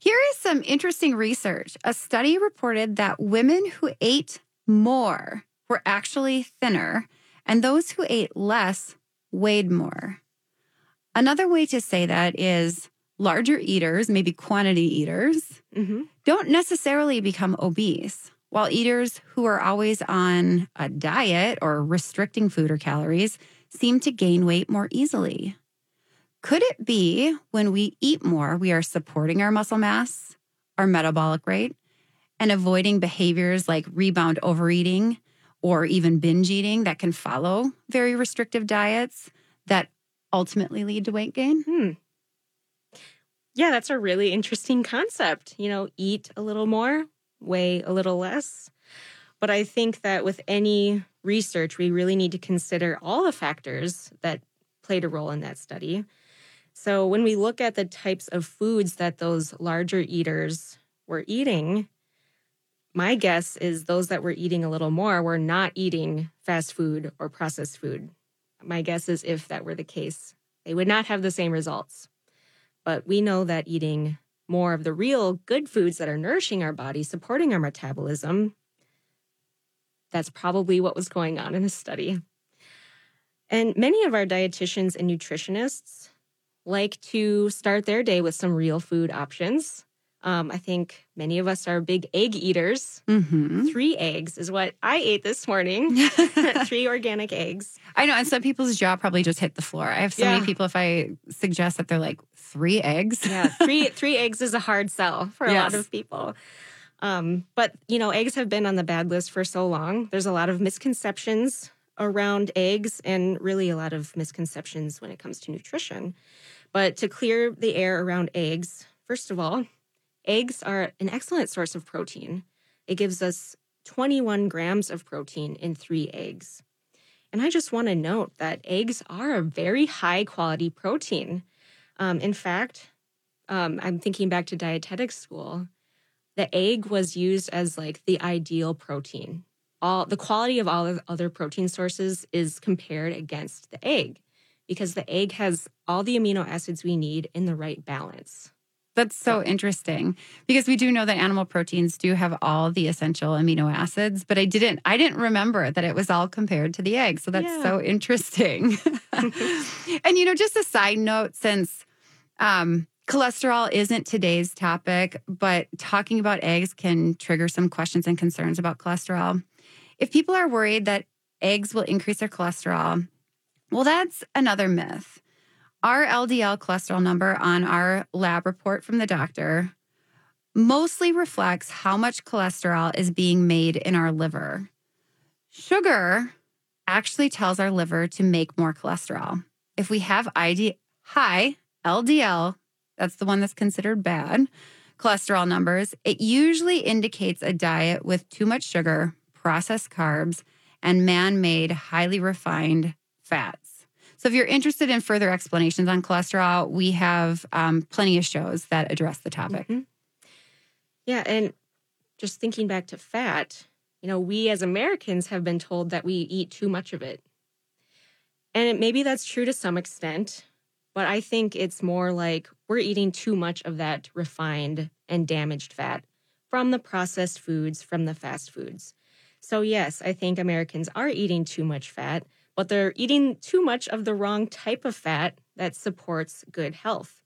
Here 0.00 0.18
is 0.30 0.36
some 0.36 0.62
interesting 0.66 1.14
research. 1.14 1.76
A 1.84 1.94
study 1.94 2.38
reported 2.38 2.96
that 2.96 3.20
women 3.20 3.70
who 3.70 3.92
ate 4.00 4.40
more 4.66 5.44
were 5.68 5.82
actually 5.86 6.42
thinner, 6.60 7.08
and 7.46 7.62
those 7.62 7.92
who 7.92 8.04
ate 8.08 8.36
less 8.36 8.96
weighed 9.32 9.70
more. 9.70 10.20
Another 11.14 11.48
way 11.48 11.64
to 11.66 11.80
say 11.80 12.06
that 12.06 12.38
is 12.38 12.90
larger 13.18 13.58
eaters, 13.58 14.10
maybe 14.10 14.32
quantity 14.32 15.00
eaters, 15.00 15.62
mm-hmm. 15.74 16.02
don't 16.24 16.48
necessarily 16.48 17.20
become 17.20 17.56
obese, 17.58 18.30
while 18.50 18.70
eaters 18.70 19.20
who 19.30 19.44
are 19.44 19.60
always 19.60 20.02
on 20.02 20.68
a 20.76 20.88
diet 20.88 21.58
or 21.62 21.84
restricting 21.84 22.48
food 22.48 22.70
or 22.70 22.78
calories 22.78 23.38
seem 23.68 24.00
to 24.00 24.12
gain 24.12 24.46
weight 24.46 24.70
more 24.70 24.88
easily. 24.90 25.56
Could 26.42 26.62
it 26.62 26.84
be 26.84 27.36
when 27.52 27.72
we 27.72 27.96
eat 28.00 28.24
more, 28.24 28.56
we 28.56 28.70
are 28.70 28.82
supporting 28.82 29.42
our 29.42 29.50
muscle 29.50 29.78
mass, 29.78 30.36
our 30.76 30.86
metabolic 30.86 31.46
rate, 31.46 31.74
and 32.38 32.52
avoiding 32.52 33.00
behaviors 33.00 33.68
like 33.68 33.86
rebound 33.92 34.38
overeating 34.42 35.18
or 35.62 35.86
even 35.86 36.18
binge 36.18 36.50
eating 36.50 36.84
that 36.84 36.98
can 36.98 37.12
follow 37.12 37.72
very 37.88 38.14
restrictive 38.14 38.66
diets 38.66 39.30
that 39.66 39.88
ultimately 40.32 40.84
lead 40.84 41.06
to 41.06 41.12
weight 41.12 41.32
gain? 41.32 41.62
Hmm. 41.62 41.90
Yeah, 43.54 43.70
that's 43.70 43.90
a 43.90 43.98
really 43.98 44.32
interesting 44.32 44.82
concept. 44.82 45.54
You 45.58 45.68
know, 45.68 45.88
eat 45.96 46.30
a 46.36 46.42
little 46.42 46.66
more, 46.66 47.04
weigh 47.40 47.82
a 47.82 47.92
little 47.92 48.18
less. 48.18 48.70
But 49.40 49.50
I 49.50 49.64
think 49.64 50.00
that 50.02 50.24
with 50.24 50.40
any 50.48 51.04
research, 51.22 51.78
we 51.78 51.90
really 51.90 52.16
need 52.16 52.32
to 52.32 52.38
consider 52.38 52.98
all 53.02 53.24
the 53.24 53.32
factors 53.32 54.10
that 54.22 54.42
played 54.82 55.04
a 55.04 55.08
role 55.08 55.30
in 55.30 55.40
that 55.40 55.58
study. 55.58 56.04
So 56.74 57.06
when 57.06 57.24
we 57.24 57.36
look 57.36 57.60
at 57.60 57.74
the 57.76 57.84
types 57.84 58.28
of 58.28 58.44
foods 58.46 58.96
that 58.96 59.18
those 59.18 59.54
larger 59.60 60.00
eaters 60.00 60.78
were 61.06 61.24
eating, 61.26 61.88
my 62.94 63.14
guess 63.14 63.56
is 63.56 63.84
those 63.84 64.08
that 64.08 64.22
were 64.22 64.30
eating 64.32 64.64
a 64.64 64.70
little 64.70 64.90
more 64.90 65.22
were 65.22 65.38
not 65.38 65.72
eating 65.74 66.30
fast 66.42 66.72
food 66.72 67.12
or 67.18 67.28
processed 67.28 67.78
food. 67.78 68.10
My 68.62 68.82
guess 68.82 69.08
is 69.08 69.24
if 69.24 69.48
that 69.48 69.64
were 69.64 69.74
the 69.74 69.84
case, 69.84 70.34
they 70.64 70.74
would 70.74 70.88
not 70.88 71.06
have 71.06 71.22
the 71.22 71.30
same 71.30 71.52
results. 71.52 72.08
But 72.84 73.06
we 73.06 73.20
know 73.20 73.44
that 73.44 73.66
eating 73.66 74.18
more 74.46 74.74
of 74.74 74.84
the 74.84 74.92
real 74.92 75.34
good 75.34 75.68
foods 75.68 75.98
that 75.98 76.08
are 76.08 76.18
nourishing 76.18 76.62
our 76.62 76.72
body, 76.72 77.02
supporting 77.02 77.52
our 77.52 77.58
metabolism, 77.58 78.54
that's 80.10 80.30
probably 80.30 80.80
what 80.80 80.94
was 80.94 81.08
going 81.08 81.38
on 81.38 81.54
in 81.54 81.62
this 81.62 81.74
study. 81.74 82.20
And 83.50 83.76
many 83.76 84.04
of 84.04 84.14
our 84.14 84.26
dietitians 84.26 84.96
and 84.96 85.08
nutritionists 85.08 86.10
like 86.66 87.00
to 87.00 87.50
start 87.50 87.84
their 87.86 88.02
day 88.02 88.20
with 88.20 88.34
some 88.34 88.54
real 88.54 88.80
food 88.80 89.10
options. 89.10 89.84
Um, 90.24 90.50
I 90.50 90.56
think 90.56 91.06
many 91.16 91.38
of 91.38 91.46
us 91.46 91.68
are 91.68 91.80
big 91.82 92.06
egg 92.14 92.34
eaters. 92.34 93.02
Mm-hmm. 93.06 93.66
Three 93.66 93.94
eggs 93.96 94.38
is 94.38 94.50
what 94.50 94.74
I 94.82 94.96
ate 94.96 95.22
this 95.22 95.46
morning. 95.46 95.94
Three 96.64 96.88
organic 96.88 97.30
eggs. 97.30 97.78
I 97.94 98.06
know, 98.06 98.14
and 98.14 98.26
some 98.26 98.40
people's 98.42 98.74
jaw 98.76 98.96
probably 98.96 99.22
just 99.22 99.38
hit 99.38 99.54
the 99.54 99.62
floor. 99.62 99.86
I 99.86 99.96
have 100.00 100.14
so 100.14 100.22
Yeah. 100.24 100.32
many 100.34 100.46
people. 100.46 100.64
If 100.64 100.74
I 100.76 101.10
suggest 101.28 101.76
that 101.76 101.88
they're 101.88 101.98
like 101.98 102.20
three 102.36 102.80
eggs, 102.80 103.24
Yeah, 103.26 103.48
three 103.48 103.88
three 104.00 104.16
eggs 104.16 104.40
is 104.40 104.54
a 104.54 104.58
hard 104.60 104.90
sell 104.90 105.26
for 105.36 105.46
a 105.46 105.52
lot 105.52 105.74
of 105.74 105.90
people. 105.90 106.34
Um, 107.00 107.44
but 107.54 107.72
you 107.86 107.98
know, 107.98 108.08
eggs 108.10 108.34
have 108.36 108.48
been 108.48 108.64
on 108.64 108.76
the 108.76 108.84
bad 108.84 109.10
list 109.10 109.30
for 109.30 109.44
so 109.44 109.68
long. 109.68 110.08
There's 110.10 110.26
a 110.26 110.32
lot 110.32 110.48
of 110.48 110.58
misconceptions 110.60 111.70
around 111.98 112.50
eggs, 112.56 113.00
and 113.04 113.38
really 113.42 113.68
a 113.70 113.76
lot 113.76 113.92
of 113.92 114.16
misconceptions 114.16 115.00
when 115.02 115.10
it 115.10 115.18
comes 115.18 115.38
to 115.40 115.50
nutrition. 115.52 116.14
But 116.72 116.96
to 116.96 117.08
clear 117.08 117.50
the 117.52 117.74
air 117.76 118.02
around 118.02 118.30
eggs, 118.34 118.86
first 119.06 119.30
of 119.30 119.38
all, 119.38 119.64
eggs 120.26 120.62
are 120.62 120.92
an 121.00 121.08
excellent 121.08 121.50
source 121.50 121.74
of 121.74 121.84
protein. 121.84 122.44
It 122.86 122.96
gives 122.96 123.22
us 123.22 123.56
21 123.84 124.48
grams 124.48 124.90
of 124.90 125.04
protein 125.04 125.56
in 125.56 125.74
three 125.74 126.10
eggs. 126.12 126.62
And 127.32 127.42
I 127.42 127.50
just 127.50 127.72
want 127.72 127.88
to 127.88 127.94
note 127.94 128.32
that 128.38 128.60
eggs 128.64 129.02
are 129.10 129.34
a 129.34 129.42
very 129.42 129.86
high 129.86 130.24
quality 130.24 130.70
protein. 130.70 131.42
Um, 131.98 132.20
in 132.20 132.32
fact, 132.32 132.92
um, 133.48 133.80
I'm 133.82 133.98
thinking 133.98 134.28
back 134.28 134.46
to 134.46 134.56
dietetics 134.56 135.16
school. 135.16 135.68
The 136.36 136.52
egg 136.54 136.86
was 136.86 137.16
used 137.16 137.50
as 137.50 137.76
like 137.76 138.04
the 138.06 138.20
ideal 138.20 138.74
protein. 138.74 139.44
All 139.82 140.06
the 140.06 140.16
quality 140.16 140.58
of 140.58 140.68
all 140.68 140.86
of 140.86 140.96
the 140.96 141.04
other 141.08 141.28
protein 141.28 141.68
sources 141.68 142.26
is 142.32 142.58
compared 142.58 143.12
against 143.12 143.70
the 143.70 143.84
egg 143.86 144.20
because 144.66 144.94
the 144.94 145.08
egg 145.10 145.32
has 145.32 145.68
all 145.86 146.02
the 146.02 146.18
amino 146.18 146.46
acids 146.46 146.82
we 146.82 146.96
need 146.96 147.28
in 147.34 147.44
the 147.44 147.54
right 147.54 147.84
balance. 147.84 148.53
That's 148.94 149.16
so 149.16 149.42
interesting 149.42 150.16
because 150.46 150.68
we 150.68 150.76
do 150.76 150.92
know 150.92 151.04
that 151.04 151.16
animal 151.16 151.44
proteins 151.44 151.98
do 151.98 152.14
have 152.14 152.36
all 152.42 152.70
the 152.70 152.86
essential 152.88 153.32
amino 153.32 153.72
acids, 153.72 154.24
but 154.24 154.38
I 154.38 154.44
didn't. 154.44 154.80
I 154.84 154.96
didn't 154.96 155.18
remember 155.18 155.70
that 155.70 155.84
it 155.84 155.94
was 155.94 156.10
all 156.10 156.28
compared 156.28 156.74
to 156.74 156.82
the 156.82 156.96
egg. 156.96 157.20
So 157.20 157.30
that's 157.30 157.44
Yeah. 157.46 157.62
so 157.62 157.80
interesting. 157.82 158.78
and 159.12 160.16
you 160.18 160.24
know, 160.24 160.34
just 160.34 160.56
a 160.56 160.62
side 160.62 160.98
note, 160.98 161.34
since 161.34 161.86
um, 162.38 162.86
cholesterol 163.06 163.70
isn't 163.72 164.06
today's 164.06 164.54
topic, 164.54 165.20
but 165.26 165.66
talking 165.78 166.20
about 166.20 166.42
eggs 166.42 166.72
can 166.72 167.14
trigger 167.14 167.48
some 167.48 167.68
questions 167.68 168.06
and 168.06 168.16
concerns 168.16 168.58
about 168.58 168.78
cholesterol. 168.78 169.42
If 169.98 170.10
people 170.12 170.34
are 170.34 170.48
worried 170.48 170.84
that 170.86 171.06
eggs 171.42 171.74
will 171.74 171.82
increase 171.82 172.18
their 172.18 172.28
cholesterol, 172.28 173.06
well, 173.70 173.84
that's 173.84 174.24
another 174.34 174.68
myth. 174.68 175.20
Our 175.84 176.06
LDL 176.06 176.56
cholesterol 176.56 177.02
number 177.02 177.36
on 177.38 177.62
our 177.62 178.06
lab 178.14 178.46
report 178.46 178.82
from 178.82 178.96
the 178.96 179.06
doctor 179.06 179.74
mostly 180.54 181.12
reflects 181.12 181.70
how 181.70 181.98
much 181.98 182.24
cholesterol 182.24 182.98
is 182.98 183.10
being 183.10 183.46
made 183.46 183.76
in 183.76 183.94
our 183.94 184.10
liver. 184.10 184.70
Sugar 185.50 186.32
actually 186.86 187.28
tells 187.28 187.60
our 187.60 187.70
liver 187.70 188.06
to 188.06 188.22
make 188.22 188.56
more 188.56 188.72
cholesterol. 188.72 189.44
If 189.76 189.90
we 189.90 189.98
have 189.98 190.26
ID, 190.34 190.78
high 191.02 191.56
LDL, 191.84 192.54
that's 192.96 193.16
the 193.16 193.26
one 193.26 193.40
that's 193.40 193.52
considered 193.52 194.02
bad, 194.02 194.48
cholesterol 194.98 195.46
numbers, 195.46 195.94
it 196.02 196.18
usually 196.18 196.78
indicates 196.78 197.42
a 197.42 197.52
diet 197.52 198.06
with 198.06 198.26
too 198.30 198.46
much 198.46 198.62
sugar, 198.62 199.16
processed 199.34 199.90
carbs, 199.90 200.44
and 200.82 201.04
man 201.04 201.42
made, 201.42 201.72
highly 201.72 202.20
refined 202.20 202.94
fats. 203.22 203.63
So, 204.24 204.28
if 204.28 204.34
you're 204.34 204.46
interested 204.46 204.88
in 204.88 205.02
further 205.02 205.28
explanations 205.30 205.86
on 205.86 206.00
cholesterol, 206.00 206.70
we 206.70 206.92
have 206.92 207.44
um, 207.52 207.82
plenty 207.82 208.16
of 208.16 208.24
shows 208.24 208.64
that 208.66 208.90
address 208.90 209.18
the 209.18 209.28
topic. 209.28 209.68
Mhm. 209.68 209.84
Yeah, 211.06 211.22
and 211.26 211.52
just 212.18 212.40
thinking 212.40 212.66
back 212.66 212.86
to 212.88 212.98
fat, 212.98 213.66
you 214.02 214.08
know, 214.08 214.20
we 214.20 214.50
as 214.50 214.62
Americans 214.62 215.28
have 215.28 215.44
been 215.44 215.58
told 215.58 215.90
that 215.90 216.04
we 216.04 216.14
eat 216.14 216.50
too 216.50 216.68
much 216.68 216.92
of 216.92 217.02
it. 217.02 217.22
And 218.54 218.78
maybe 218.78 219.02
that's 219.02 219.24
true 219.24 219.44
to 219.44 219.52
some 219.52 219.76
extent, 219.76 220.44
but 220.94 221.06
I 221.06 221.20
think 221.20 221.56
it's 221.56 221.82
more 221.82 222.12
like 222.12 222.48
we're 222.68 222.78
eating 222.78 223.10
too 223.10 223.34
much 223.34 223.62
of 223.64 223.78
that 223.78 224.10
refined 224.14 224.90
and 225.08 225.26
damaged 225.26 225.72
fat 225.72 226.04
from 226.50 226.70
the 226.70 226.78
processed 226.78 227.40
foods, 227.40 227.82
from 227.82 228.04
the 228.04 228.14
fast 228.14 228.50
foods. 228.50 228.94
So, 229.40 229.60
yes, 229.60 230.00
I 230.00 230.12
think 230.12 230.38
Americans 230.38 230.88
are 230.94 231.08
eating 231.08 231.44
too 231.44 231.64
much 231.64 231.90
fat, 231.90 232.26
but 232.56 232.68
they're 232.68 232.92
eating 232.96 233.36
too 233.40 233.62
much 233.62 233.88
of 233.88 234.04
the 234.04 234.14
wrong 234.14 234.46
type 234.46 234.84
of 234.84 234.94
fat 234.94 235.38
that 235.56 235.74
supports 235.76 236.44
good 236.50 236.74
health. 236.74 237.22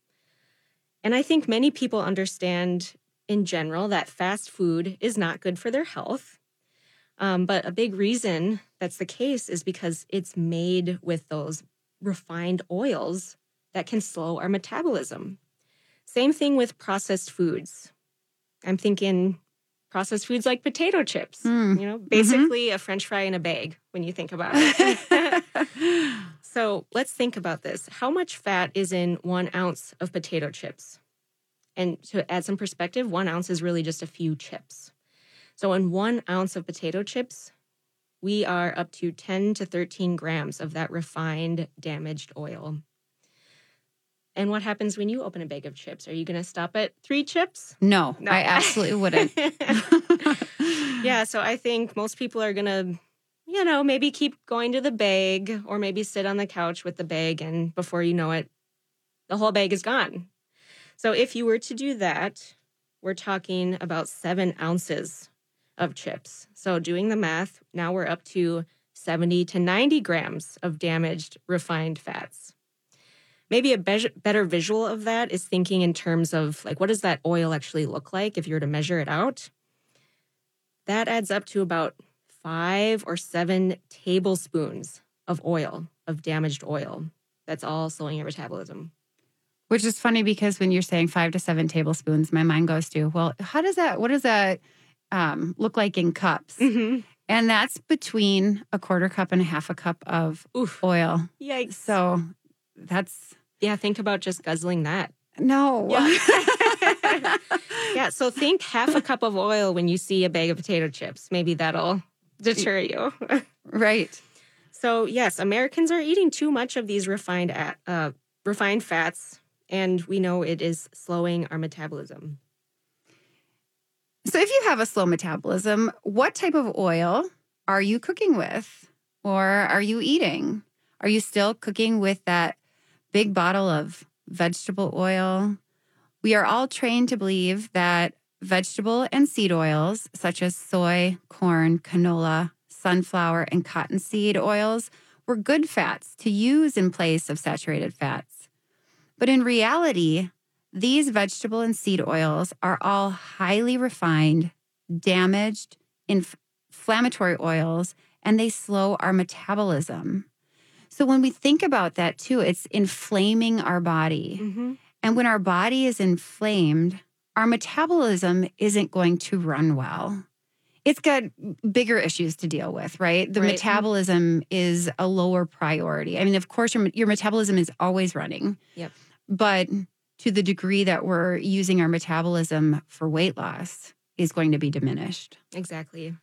And 1.05 1.15
I 1.15 1.23
think 1.23 1.47
many 1.49 1.71
people 1.71 2.01
understand 2.01 2.95
in 3.29 3.45
general 3.45 3.89
that 3.89 4.09
fast 4.09 4.51
food 4.51 4.97
is 5.01 5.17
not 5.19 5.41
good 5.41 5.59
for 5.59 5.71
their 5.71 5.85
health. 5.85 6.39
Um, 7.19 7.47
but 7.47 7.67
a 7.67 7.73
big 7.73 7.95
reason 7.95 8.61
that's 8.81 8.97
the 8.99 9.05
case 9.05 9.49
is 9.49 9.63
because 9.63 10.07
it's 10.09 10.37
made 10.37 10.99
with 11.03 11.29
those 11.29 11.63
refined 12.01 12.63
oils 12.71 13.37
that 13.75 13.87
can 13.87 14.01
slow 14.01 14.39
our 14.39 14.49
metabolism. 14.49 15.39
Same 16.07 16.33
thing 16.33 16.57
with 16.57 16.79
processed 16.79 17.31
foods. 17.31 17.93
I'm 18.65 18.77
thinking 18.77 19.39
processed 19.91 20.27
foods 20.27 20.47
like 20.47 20.63
potato 20.63 21.03
chips, 21.03 21.43
Mm. 21.43 21.81
you 21.81 21.87
know, 21.87 21.99
basically 21.99 22.71
a 22.71 22.79
french 22.79 23.07
fry 23.07 23.23
in 23.23 23.35
a 23.35 23.39
bag 23.39 23.77
when 23.93 24.03
you 24.03 24.13
think 24.13 24.33
about 24.33 24.53
it. 24.55 24.99
So 26.43 26.87
let's 26.95 27.13
think 27.13 27.37
about 27.37 27.63
this. 27.63 27.89
How 27.91 28.11
much 28.11 28.37
fat 28.39 28.71
is 28.75 28.91
in 28.91 29.17
one 29.23 29.51
ounce 29.55 29.95
of 30.01 30.13
potato 30.13 30.51
chips? 30.51 30.99
And 31.77 32.03
to 32.05 32.29
add 32.33 32.45
some 32.45 32.57
perspective, 32.57 33.09
one 33.11 33.29
ounce 33.29 33.51
is 33.51 33.63
really 33.63 33.83
just 33.83 34.03
a 34.03 34.07
few 34.07 34.35
chips. 34.35 34.91
So 35.55 35.73
in 35.75 35.91
one 35.91 36.23
ounce 36.29 36.57
of 36.57 36.67
potato 36.67 37.03
chips, 37.03 37.53
we 38.23 38.45
are 38.45 38.73
up 38.77 38.91
to 38.93 39.13
10 39.13 39.55
to 39.55 39.67
13 39.67 40.17
grams 40.17 40.61
of 40.61 40.73
that 40.73 40.91
refined, 40.91 41.69
damaged 41.79 42.33
oil. 42.37 42.79
And 44.35 44.51
what 44.51 44.63
happens 44.63 44.97
when 44.97 45.09
you 45.09 45.23
open 45.23 45.43
a 45.43 45.47
bag 45.47 45.67
of 45.67 45.75
chips? 45.75 46.09
Are 46.09 46.15
you 46.15 46.25
going 46.25 46.41
to 46.41 46.45
stop 46.45 46.77
at 46.77 46.93
three 47.03 47.25
chips? 47.25 47.77
no, 47.81 48.17
No. 48.19 48.31
I 48.31 48.43
absolutely 48.43 48.97
wouldn't. 48.97 49.33
yeah, 51.05 51.25
so 51.25 51.41
I 51.41 51.57
think 51.57 51.95
most 51.95 52.17
people 52.19 52.43
are 52.43 52.53
going 52.53 52.67
to, 52.67 52.99
you 53.49 53.65
know, 53.65 53.83
maybe 53.83 54.11
keep 54.11 54.37
going 54.45 54.73
to 54.73 54.81
the 54.81 54.91
bag 54.91 55.63
or 55.65 55.79
maybe 55.79 56.03
sit 56.03 56.27
on 56.27 56.37
the 56.37 56.47
couch 56.47 56.85
with 56.85 56.99
the 56.99 57.05
bag 57.05 57.41
and 57.41 57.75
before 57.75 58.03
you 58.03 58.13
know 58.13 58.31
it, 58.31 58.51
the 59.29 59.39
whole 59.39 59.53
bag 59.53 59.73
is 59.73 59.83
gone. 59.83 60.29
So 60.97 61.13
if 61.13 61.35
you 61.35 61.47
were 61.47 61.59
to 61.59 61.75
do 61.75 61.95
that, 61.95 62.55
we're 63.01 63.15
talking 63.15 63.79
about 63.81 64.09
seven 64.09 64.55
ounces 64.61 65.31
of 65.79 65.95
chips. 65.95 66.47
So 66.53 66.79
doing 66.79 67.09
the 67.09 67.17
math, 67.17 67.61
now 67.73 67.93
we're 67.93 68.07
up 68.07 68.23
to 68.25 68.67
70 68.93 69.47
to 69.47 69.59
90 69.59 70.01
grams 70.01 70.59
of 70.63 70.79
damaged 70.79 71.39
refined 71.47 71.99
fats. 71.99 72.53
Maybe 73.49 73.73
a 73.73 73.79
be- 73.79 74.11
better 74.23 74.45
visual 74.45 74.87
of 74.87 75.05
that 75.05 75.33
is 75.33 75.45
thinking 75.45 75.81
in 75.81 75.95
terms 75.95 76.35
of 76.35 76.63
like, 76.67 76.81
what 76.81 76.89
does 76.89 77.01
that 77.01 77.21
oil 77.25 77.55
actually 77.55 77.87
look 77.87 78.13
like 78.13 78.37
if 78.37 78.47
you 78.47 78.55
were 78.55 78.61
to 78.61 78.67
measure 78.67 78.99
it 78.99 79.09
out? 79.09 79.49
that 80.89 81.07
adds 81.07 81.31
up 81.31 81.45
to 81.45 81.61
about 81.61 81.95
five 82.43 83.05
or 83.07 83.17
seven 83.17 83.77
tablespoons 83.89 85.03
of 85.27 85.41
oil, 85.45 85.89
of 86.07 86.23
damaged 86.23 86.65
oil. 86.65 87.05
That's 87.47 87.65
all 87.65 87.91
slowing 87.91 88.17
your 88.17 88.27
metabolism. 88.27 88.93
Which 89.69 89.85
is 89.85 89.99
funny 89.99 90.23
because 90.23 90.59
when 90.59 90.71
you're 90.71 90.81
saying 90.83 91.09
five 91.09 91.33
to 91.33 91.39
seven 91.39 91.69
tablespoons, 91.69 92.33
my 92.33 92.43
mind 92.43 92.69
goes 92.69 92.89
to, 92.91 93.07
well, 93.09 93.35
how 93.41 93.61
does 93.61 93.77
that, 93.77 94.01
what 94.01 94.09
does 94.09 94.23
that 94.23 94.61
um, 95.13 95.55
look 95.59 95.77
like 95.77 95.99
in 95.99 96.13
cups? 96.13 96.57
Mm-hmm. 96.59 97.01
And 97.29 97.51
that's 97.51 97.77
between 97.77 98.65
a 98.73 98.79
quarter 98.79 99.11
cup 99.11 99.33
and 99.33 99.43
a 99.43 99.45
half 99.45 99.69
a 99.69 99.75
cup 99.75 100.03
of 100.07 100.47
Oof. 100.57 100.83
oil. 100.83 101.29
Yikes. 101.43 101.75
So 101.75 102.23
that's 102.77 103.35
Yeah, 103.61 103.77
think 103.77 103.99
about 103.99 104.21
just 104.21 104.43
guzzling 104.43 104.85
that. 104.85 105.13
no. 105.39 105.89
Yeah. 105.91 106.17
Yeah, 107.95 108.11
so 108.11 108.31
think 108.31 108.63
half 108.63 108.95
a 108.95 109.01
cup 109.01 109.23
of 109.23 109.37
oil 109.37 109.75
when 109.75 109.89
you 109.89 109.97
see 109.97 110.25
a 110.25 110.31
bag 110.31 110.51
of 110.51 110.57
potato 110.57 110.89
chips. 110.89 111.29
Maybe 111.33 111.55
that'll 111.55 112.03
deter 112.41 112.79
you. 112.79 113.13
right. 113.67 114.21
so, 114.71 115.05
yes, 115.05 115.39
Americans 115.39 115.91
are 115.91 116.01
eating 116.01 116.31
too 116.31 116.51
much 116.51 116.77
of 116.77 116.87
these 116.87 117.09
refined 117.09 117.55
uh, 117.87 118.13
refined 118.45 118.83
fats, 118.83 119.41
and 119.69 120.03
we 120.03 120.21
know 120.21 120.43
it 120.43 120.63
is 120.63 120.89
slowing 120.93 121.47
our 121.51 121.59
metabolism. 121.59 122.39
So 124.27 124.39
if 124.39 124.51
you 124.51 124.63
have 124.67 124.79
a 124.79 124.87
slow 124.87 125.07
metabolism, 125.07 125.91
what 126.03 126.35
type 126.35 126.55
of 126.55 126.77
oil 126.77 127.25
are 127.67 127.81
you 127.81 127.99
cooking 127.99 128.37
with 128.37 128.91
or 129.25 129.43
are 129.43 129.81
you 129.81 130.01
eating? 130.03 130.63
Are 131.01 131.09
you 131.09 131.21
still 131.21 131.55
cooking 131.55 131.99
with 131.99 132.23
that 132.27 132.57
big 133.13 133.33
bottle 133.33 133.69
of 133.69 134.05
vegetable 134.29 134.93
oil? 134.95 135.57
We 136.21 136.35
are 136.35 136.45
all 136.45 136.69
trained 136.69 137.09
to 137.09 137.17
believe 137.17 137.73
that 137.73 138.15
vegetable 138.43 139.07
and 139.13 139.29
seed 139.29 139.53
oils, 139.53 140.09
such 140.15 140.43
as 140.43 140.57
soy, 140.57 141.19
corn, 141.29 141.79
canola, 141.79 142.53
sunflower, 142.69 143.47
and 143.51 143.65
cottonseed 143.65 144.37
oils, 144.37 144.91
were 145.27 145.37
good 145.37 145.69
fats 145.69 146.15
to 146.17 146.31
use 146.31 146.77
in 146.77 146.91
place 146.91 147.29
of 147.29 147.39
saturated 147.39 147.93
fats. 147.93 148.49
But 149.19 149.29
in 149.29 149.43
reality, 149.43 150.31
these 150.73 151.09
vegetable 151.09 151.61
and 151.61 151.75
seed 151.75 152.01
oils 152.07 152.53
are 152.63 152.79
all 152.81 153.11
highly 153.11 153.77
refined, 153.77 154.53
damaged, 155.01 155.77
inf- 156.07 156.37
inflammatory 156.89 157.37
oils, 157.41 157.95
and 158.23 158.41
they 158.41 158.49
slow 158.49 158.97
our 159.01 159.13
metabolism. 159.13 160.25
So 160.89 161.05
when 161.05 161.21
we 161.21 161.31
think 161.31 161.63
about 161.63 161.97
that 161.97 162.17
too, 162.17 162.41
it's 162.41 162.67
inflaming 162.71 163.61
our 163.61 163.81
body. 163.81 164.39
Mm-hmm. 164.43 164.73
And 165.03 165.17
when 165.17 165.27
our 165.27 165.39
body 165.39 165.85
is 165.87 166.01
inflamed, 166.01 167.01
our 167.39 167.47
metabolism 167.47 168.49
isn't 168.59 168.91
going 168.91 169.17
to 169.17 169.39
run 169.39 169.77
well. 169.77 170.25
It's 170.85 170.99
got 170.99 171.23
bigger 171.71 171.97
issues 171.97 172.35
to 172.39 172.49
deal 172.49 172.73
with, 172.73 172.99
right? 172.99 173.33
The 173.33 173.41
Right. 173.41 173.47
Mm-hmm. 173.47 173.55
metabolism 173.55 174.43
is 174.51 174.91
a 174.99 175.07
lower 175.07 175.47
priority. 175.47 176.19
I 176.19 176.25
mean, 176.25 176.35
of 176.35 176.49
course, 176.49 176.75
your, 176.75 176.89
your 176.95 177.07
metabolism 177.07 177.57
is 177.57 177.71
always 177.79 178.17
running. 178.17 178.57
Yep. 178.75 178.91
But 179.29 179.69
to 180.19 180.31
the 180.33 180.43
degree 180.43 180.83
that 180.83 181.05
we're 181.05 181.37
using 181.37 181.81
our 181.81 181.87
metabolism 181.87 182.83
for 182.89 183.09
weight 183.09 183.37
loss 183.37 183.95
is 184.17 184.33
going 184.33 184.51
to 184.51 184.59
be 184.59 184.69
diminished. 184.71 185.39
Exactly. 185.55 186.17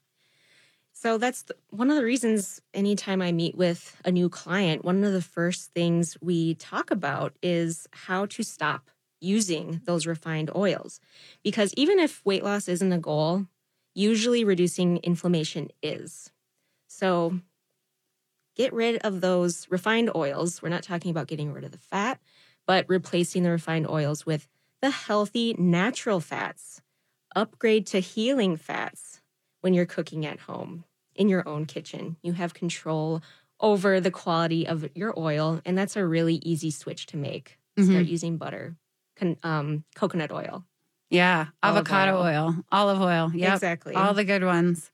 So 0.91 1.17
that's 1.17 1.43
the, 1.43 1.55
one 1.69 1.89
of 1.89 1.95
the 1.95 2.03
reasons 2.03 2.61
anytime 2.73 3.21
I 3.21 3.31
meet 3.31 3.55
with 3.55 3.95
a 4.03 4.11
new 4.11 4.27
client, 4.27 4.83
one 4.83 5.01
of 5.05 5.13
the 5.13 5.21
first 5.21 5.71
things 5.73 6.17
we 6.21 6.55
talk 6.55 6.91
about 6.91 7.33
is 7.41 7.87
how 7.91 8.25
to 8.25 8.43
stop 8.43 8.89
using 9.25 9.81
those 9.85 10.05
refined 10.05 10.51
oils. 10.55 10.99
Because 11.43 11.73
even 11.75 11.99
if 11.99 12.25
weight 12.25 12.43
loss 12.43 12.67
isn't 12.67 12.93
a 12.93 12.99
goal, 12.99 13.47
usually 13.93 14.43
reducing 14.43 14.97
inflammation 14.97 15.69
is. 15.81 16.31
So 16.87 17.39
get 18.55 18.71
rid 18.73 18.97
of 19.01 19.21
those 19.21 19.67
refined 19.69 20.11
oils. 20.15 20.61
We're 20.61 20.69
not 20.69 20.83
talking 20.83 21.11
about 21.11 21.27
getting 21.27 21.51
rid 21.51 21.63
of 21.63 21.71
the 21.71 21.77
fat, 21.77 22.19
but 22.67 22.85
replacing 22.87 23.43
the 23.43 23.51
refined 23.51 23.87
oils 23.89 24.25
with 24.25 24.47
the 24.81 24.91
healthy, 24.91 25.55
natural 25.57 26.19
fats. 26.19 26.81
Upgrade 27.35 27.85
to 27.87 27.99
healing 27.99 28.55
fats 28.55 29.19
when 29.61 29.73
you're 29.73 29.85
cooking 29.85 30.25
at 30.25 30.39
home 30.41 30.85
in 31.15 31.27
your 31.27 31.47
own 31.47 31.65
kitchen. 31.65 32.15
You 32.21 32.33
have 32.33 32.53
control 32.53 33.21
over 33.59 33.99
the 33.99 34.11
quality 34.11 34.67
of 34.67 34.89
your 34.95 35.17
oil, 35.17 35.61
and 35.65 35.77
that's 35.77 35.95
a 35.95 36.05
really 36.05 36.35
easy 36.35 36.71
switch 36.71 37.07
to 37.07 37.17
make. 37.17 37.57
Start 37.77 37.89
mm-hmm. 37.89 38.09
using 38.09 38.37
butter, 38.37 38.77
con- 39.15 39.37
um, 39.43 39.83
coconut 39.95 40.31
oil. 40.31 40.65
Yeah. 41.09 41.47
Olive 41.63 41.77
Avocado 41.87 42.17
oil. 42.17 42.23
oil, 42.25 42.55
olive 42.71 43.01
oil. 43.01 43.31
Yep. 43.33 43.53
Exactly. 43.53 43.93
All 43.95 44.13
the 44.13 44.23
good 44.23 44.43
ones. 44.43 44.91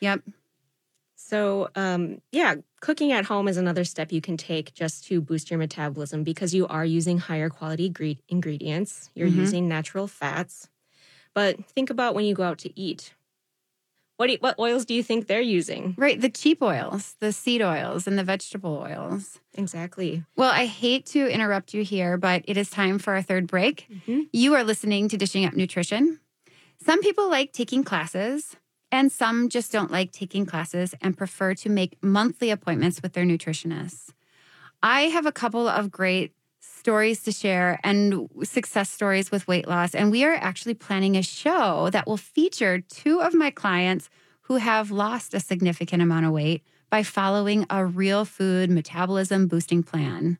Yep. 0.00 0.22
So, 1.16 1.68
um, 1.74 2.20
yeah, 2.32 2.56
cooking 2.80 3.12
at 3.12 3.24
home 3.24 3.48
is 3.48 3.56
another 3.56 3.84
step 3.84 4.12
you 4.12 4.20
can 4.20 4.36
take 4.36 4.74
just 4.74 5.04
to 5.06 5.20
boost 5.20 5.50
your 5.50 5.58
metabolism 5.58 6.22
because 6.24 6.54
you 6.54 6.66
are 6.66 6.84
using 6.84 7.18
higher 7.18 7.48
quality 7.48 7.88
gre- 7.88 8.20
ingredients. 8.28 9.10
You're 9.14 9.28
Mhm. 9.28 9.36
using 9.36 9.68
natural 9.68 10.06
fats. 10.06 10.68
But 11.32 11.64
think 11.66 11.90
about 11.90 12.14
when 12.14 12.24
you 12.26 12.34
go 12.34 12.42
out 12.42 12.58
to 12.58 12.78
eat. 12.78 13.14
What, 14.16 14.26
do 14.28 14.32
you- 14.34 14.38
what 14.40 14.58
oils 14.58 14.84
do 14.84 14.94
you 14.94 15.02
think 15.02 15.26
they're 15.26 15.40
using? 15.40 15.94
Right. 15.98 16.20
The 16.20 16.28
cheap 16.28 16.62
oils, 16.62 17.16
the 17.20 17.32
seed 17.32 17.62
oils, 17.62 18.06
and 18.06 18.16
the 18.18 18.22
vegetable 18.24 18.76
oils. 18.76 19.40
Exactly. 19.54 20.22
Well, 20.36 20.50
I 20.52 20.66
hate 20.66 21.06
to 21.06 21.26
interrupt 21.28 21.74
you 21.74 21.82
here, 21.82 22.16
but 22.16 22.44
it 22.46 22.56
is 22.56 22.70
time 22.70 22.98
for 22.98 23.14
our 23.14 23.22
third 23.22 23.46
break. 23.46 23.86
Mhm. 24.06 24.28
You 24.32 24.54
are 24.54 24.62
listening 24.64 25.08
to 25.08 25.16
Dishing 25.16 25.44
Up 25.44 25.54
Nutrition. 25.54 26.20
Some 26.84 27.00
people 27.02 27.28
like 27.28 27.52
taking 27.52 27.82
classes, 27.82 28.56
and 28.92 29.10
some 29.10 29.48
just 29.48 29.72
don't 29.72 29.90
like 29.90 30.12
taking 30.12 30.46
classes 30.46 30.94
and 31.00 31.16
prefer 31.16 31.54
to 31.54 31.68
make 31.68 31.96
monthly 32.02 32.50
appointments 32.50 33.02
with 33.02 33.14
their 33.14 33.24
nutritionists. 33.24 34.10
I 34.82 35.02
have 35.08 35.26
a 35.26 35.32
couple 35.32 35.66
of 35.66 35.90
great 35.90 36.32
stories 36.84 37.22
to 37.22 37.32
share 37.32 37.80
and 37.82 38.28
success 38.42 38.90
stories 38.90 39.30
with 39.30 39.48
weight 39.48 39.66
loss. 39.66 39.94
And 39.94 40.10
we 40.10 40.22
are 40.22 40.34
actually 40.34 40.74
planning 40.74 41.16
a 41.16 41.22
show 41.22 41.88
that 41.88 42.06
will 42.06 42.18
feature 42.18 42.82
two 42.82 43.22
of 43.22 43.32
my 43.32 43.50
clients 43.50 44.10
who 44.42 44.56
have 44.56 44.90
lost 44.90 45.32
a 45.32 45.40
significant 45.40 46.02
amount 46.02 46.26
of 46.26 46.32
weight 46.32 46.62
by 46.90 47.02
following 47.02 47.64
a 47.70 47.86
real 47.86 48.26
food 48.26 48.68
metabolism 48.68 49.46
boosting 49.46 49.82
plan. 49.82 50.36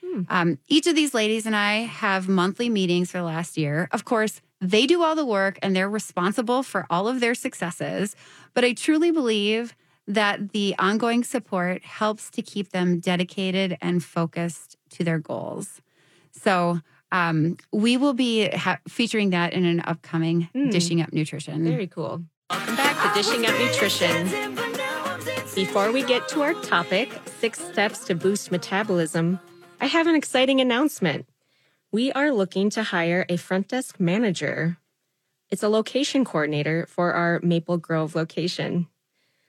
Hmm. 0.00 0.22
Um, 0.28 0.58
each 0.68 0.86
of 0.86 0.94
these 0.94 1.14
ladies 1.14 1.46
and 1.46 1.56
I 1.56 1.78
have 1.78 2.28
monthly 2.28 2.68
meetings 2.68 3.10
for 3.10 3.18
the 3.18 3.24
last 3.24 3.58
year. 3.58 3.88
Of 3.90 4.04
course, 4.04 4.40
they 4.60 4.86
do 4.86 5.02
all 5.02 5.16
the 5.16 5.26
work 5.26 5.58
and 5.62 5.74
they're 5.74 5.90
responsible 5.90 6.62
for 6.62 6.86
all 6.88 7.08
of 7.08 7.18
their 7.18 7.34
successes. 7.34 8.14
But 8.54 8.64
I 8.64 8.72
truly 8.72 9.10
believe 9.10 9.74
that 10.06 10.52
the 10.52 10.76
ongoing 10.78 11.24
support 11.24 11.84
helps 11.84 12.30
to 12.30 12.40
keep 12.40 12.70
them 12.70 13.00
dedicated 13.00 13.76
and 13.80 14.04
focused 14.04 14.76
to 14.90 15.02
their 15.02 15.18
goals. 15.18 15.82
So 16.42 16.80
um, 17.12 17.56
we 17.72 17.96
will 17.96 18.14
be 18.14 18.48
ha- 18.50 18.78
featuring 18.88 19.30
that 19.30 19.52
in 19.52 19.64
an 19.64 19.80
upcoming 19.80 20.48
Hmm. 20.52 20.70
Dishing 20.70 21.00
Up 21.02 21.12
Nutrition. 21.12 21.64
Very 21.64 21.86
cool. 21.86 22.22
Welcome 22.50 22.76
back 22.76 22.96
to 23.02 23.20
Dishing 23.22 23.44
Up 23.46 23.58
Nutrition. 23.58 24.56
Before 25.54 25.90
we 25.90 26.02
get 26.04 26.28
to 26.28 26.42
our 26.42 26.54
topic, 26.54 27.10
six 27.40 27.58
steps 27.64 28.04
to 28.06 28.14
boost 28.14 28.50
metabolism, 28.52 29.40
I 29.80 29.86
have 29.86 30.06
an 30.06 30.14
exciting 30.14 30.60
announcement. 30.60 31.26
We 31.90 32.12
are 32.12 32.30
looking 32.30 32.70
to 32.70 32.82
hire 32.84 33.24
a 33.28 33.36
front 33.36 33.68
desk 33.68 33.98
manager. 33.98 34.76
It's 35.50 35.62
a 35.62 35.68
location 35.68 36.24
coordinator 36.24 36.86
for 36.86 37.12
our 37.14 37.40
Maple 37.42 37.78
Grove 37.78 38.14
location. 38.14 38.86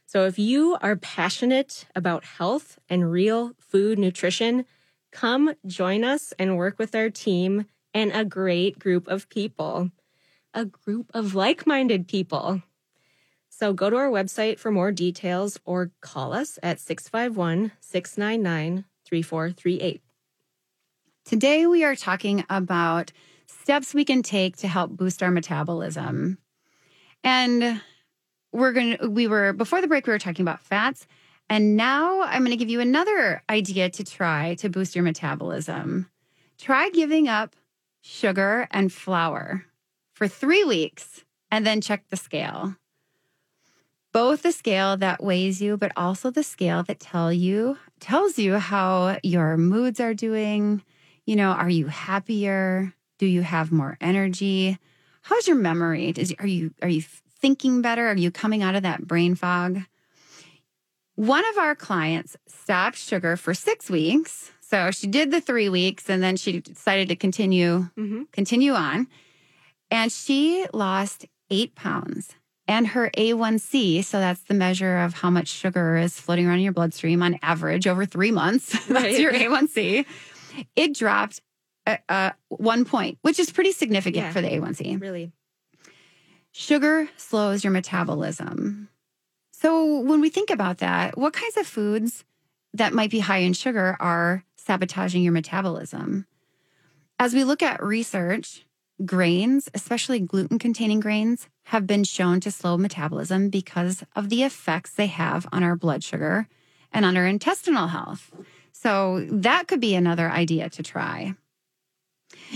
So 0.05 0.25
if 0.25 0.39
you 0.39 0.77
are 0.81 0.95
passionate 0.95 1.85
about 1.95 2.23
health 2.23 2.79
and 2.89 3.11
real 3.11 3.51
food 3.59 3.99
nutrition, 3.99 4.65
come 5.11 5.53
join 5.65 6.03
us 6.03 6.33
and 6.39 6.57
work 6.57 6.79
with 6.79 6.95
our 6.95 7.09
team 7.09 7.65
and 7.93 8.11
a 8.11 8.25
great 8.25 8.79
group 8.79 9.07
of 9.07 9.29
people, 9.29 9.91
a 10.53 10.65
group 10.65 11.11
of 11.13 11.35
like 11.35 11.65
minded 11.65 12.07
people. 12.07 12.61
So 13.49 13.73
go 13.73 13.89
to 13.89 13.95
our 13.97 14.09
website 14.09 14.59
for 14.59 14.71
more 14.71 14.91
details 14.91 15.59
or 15.65 15.91
call 16.01 16.33
us 16.33 16.57
at 16.63 16.79
651 16.79 17.71
699 17.81 18.85
3438. 19.05 20.01
Today, 21.25 21.67
we 21.67 21.83
are 21.83 21.95
talking 21.95 22.45
about 22.49 23.11
steps 23.47 23.93
we 23.93 24.05
can 24.05 24.23
take 24.23 24.57
to 24.57 24.67
help 24.67 24.91
boost 24.91 25.21
our 25.21 25.31
metabolism. 25.31 26.37
And 27.23 27.81
we're 28.51 28.71
going 28.71 28.97
to, 28.97 29.09
we 29.09 29.27
were, 29.27 29.53
before 29.53 29.81
the 29.81 29.87
break, 29.87 30.07
we 30.07 30.13
were 30.13 30.19
talking 30.19 30.43
about 30.43 30.61
fats. 30.61 31.05
And 31.49 31.75
now 31.75 32.21
I'm 32.21 32.41
going 32.41 32.51
to 32.51 32.57
give 32.57 32.69
you 32.69 32.79
another 32.79 33.41
idea 33.49 33.89
to 33.89 34.03
try 34.03 34.53
to 34.55 34.69
boost 34.69 34.95
your 34.95 35.03
metabolism. 35.03 36.07
Try 36.59 36.89
giving 36.89 37.27
up 37.27 37.55
sugar 38.01 38.67
and 38.69 38.93
flour 38.93 39.65
for 40.13 40.27
three 40.27 40.63
weeks 40.63 41.25
and 41.49 41.65
then 41.65 41.81
check 41.81 42.03
the 42.09 42.17
scale. 42.17 42.75
Both 44.11 44.43
the 44.43 44.51
scale 44.51 44.97
that 44.97 45.23
weighs 45.23 45.61
you, 45.61 45.77
but 45.77 45.91
also 45.95 46.31
the 46.31 46.43
scale 46.43 46.83
that 46.83 46.99
tell 46.99 47.31
you 47.31 47.77
tells 47.99 48.37
you 48.39 48.55
how 48.55 49.17
your 49.23 49.57
moods 49.57 49.99
are 49.99 50.13
doing. 50.13 50.83
You 51.25 51.35
know, 51.35 51.51
are 51.51 51.69
you 51.69 51.87
happier? 51.87 52.93
Do 53.17 53.25
you 53.25 53.41
have 53.41 53.71
more 53.71 53.97
energy? 54.01 54.77
How's 55.21 55.47
your 55.47 55.57
memory? 55.57 56.11
Does, 56.11 56.33
are 56.39 56.47
you 56.47 56.73
are 56.81 56.89
you 56.89 57.01
thinking 57.01 57.81
better? 57.81 58.07
Are 58.07 58.17
you 58.17 58.31
coming 58.31 58.63
out 58.63 58.75
of 58.75 58.83
that 58.83 59.05
brain 59.05 59.35
fog? 59.35 59.81
One 61.19 61.43
of 61.49 61.57
our 61.57 61.75
clients 61.75 62.37
stopped 62.47 62.95
sugar 62.97 63.35
for 63.35 63.53
six 63.53 63.89
weeks. 63.89 64.51
So 64.61 64.89
she 64.91 65.05
did 65.07 65.31
the 65.31 65.41
three 65.41 65.67
weeks 65.67 66.09
and 66.09 66.23
then 66.23 66.37
she 66.37 66.61
decided 66.61 67.09
to 67.09 67.17
continue, 67.17 67.89
Mm-hmm. 67.97 68.23
continue 68.31 68.71
on. 68.71 69.07
And 69.91 70.09
she 70.13 70.65
lost 70.73 71.25
eight 71.49 71.75
pounds. 71.75 72.35
And 72.69 72.87
her 72.87 73.09
A1C, 73.17 74.05
so 74.05 74.19
that's 74.19 74.39
the 74.43 74.53
measure 74.53 74.99
of 74.99 75.13
how 75.15 75.29
much 75.29 75.49
sugar 75.49 75.97
is 75.97 76.17
floating 76.17 76.45
around 76.47 76.59
in 76.59 76.63
your 76.63 76.71
bloodstream 76.73 77.21
on 77.21 77.37
average 77.41 77.85
over 77.85 78.05
three 78.05 78.31
months. 78.31 78.69
that's 78.87 78.89
Right. 79.03 79.19
your 79.19 79.33
A1C. 79.33 80.05
It 80.77 80.93
dropped 80.95 81.41
uh, 81.85 81.97
uh, 82.07 82.31
one 82.47 82.85
point, 82.85 83.17
which 83.23 83.39
is 83.39 83.51
pretty 83.51 83.73
significant 83.73 84.23
Yeah. 84.27 84.31
for 84.31 84.39
the 84.39 84.47
A1C. 84.49 85.01
Really. 85.01 85.33
Sugar 86.53 87.09
slows 87.17 87.63
your 87.63 87.73
metabolism. 87.73 88.87
So 89.61 89.99
when 89.99 90.21
we 90.21 90.29
think 90.29 90.49
about 90.49 90.77
that, 90.77 91.17
what 91.17 91.33
kinds 91.33 91.57
of 91.57 91.67
foods 91.67 92.23
that 92.73 92.93
might 92.93 93.11
be 93.11 93.19
high 93.19 93.39
in 93.39 93.51
sugar 93.51 93.97
are 93.99 94.45
sabotaging 94.55 95.21
your 95.21 95.33
metabolism? 95.33 96.25
As 97.19 97.33
we 97.33 97.43
look 97.43 97.61
at 97.61 97.83
research, 97.83 98.65
grains, 99.05 99.67
especially 99.73 100.21
gluten 100.21 100.59
containing 100.59 101.01
grains, 101.01 101.49
have 101.63 101.85
been 101.85 102.05
shown 102.05 102.39
to 102.39 102.51
slow 102.51 102.77
metabolism 102.77 103.49
because 103.49 104.01
of 104.15 104.29
the 104.29 104.43
effects 104.43 104.91
they 104.91 105.07
have 105.07 105.45
on 105.51 105.61
our 105.61 105.75
blood 105.75 106.05
sugar 106.05 106.47
and 106.93 107.03
on 107.03 107.17
our 107.17 107.25
intestinal 107.25 107.87
health. 107.87 108.31
So 108.71 109.25
that 109.29 109.67
could 109.67 109.81
be 109.81 109.93
another 109.93 110.29
idea 110.29 110.69
to 110.69 110.83
try. 110.83 111.35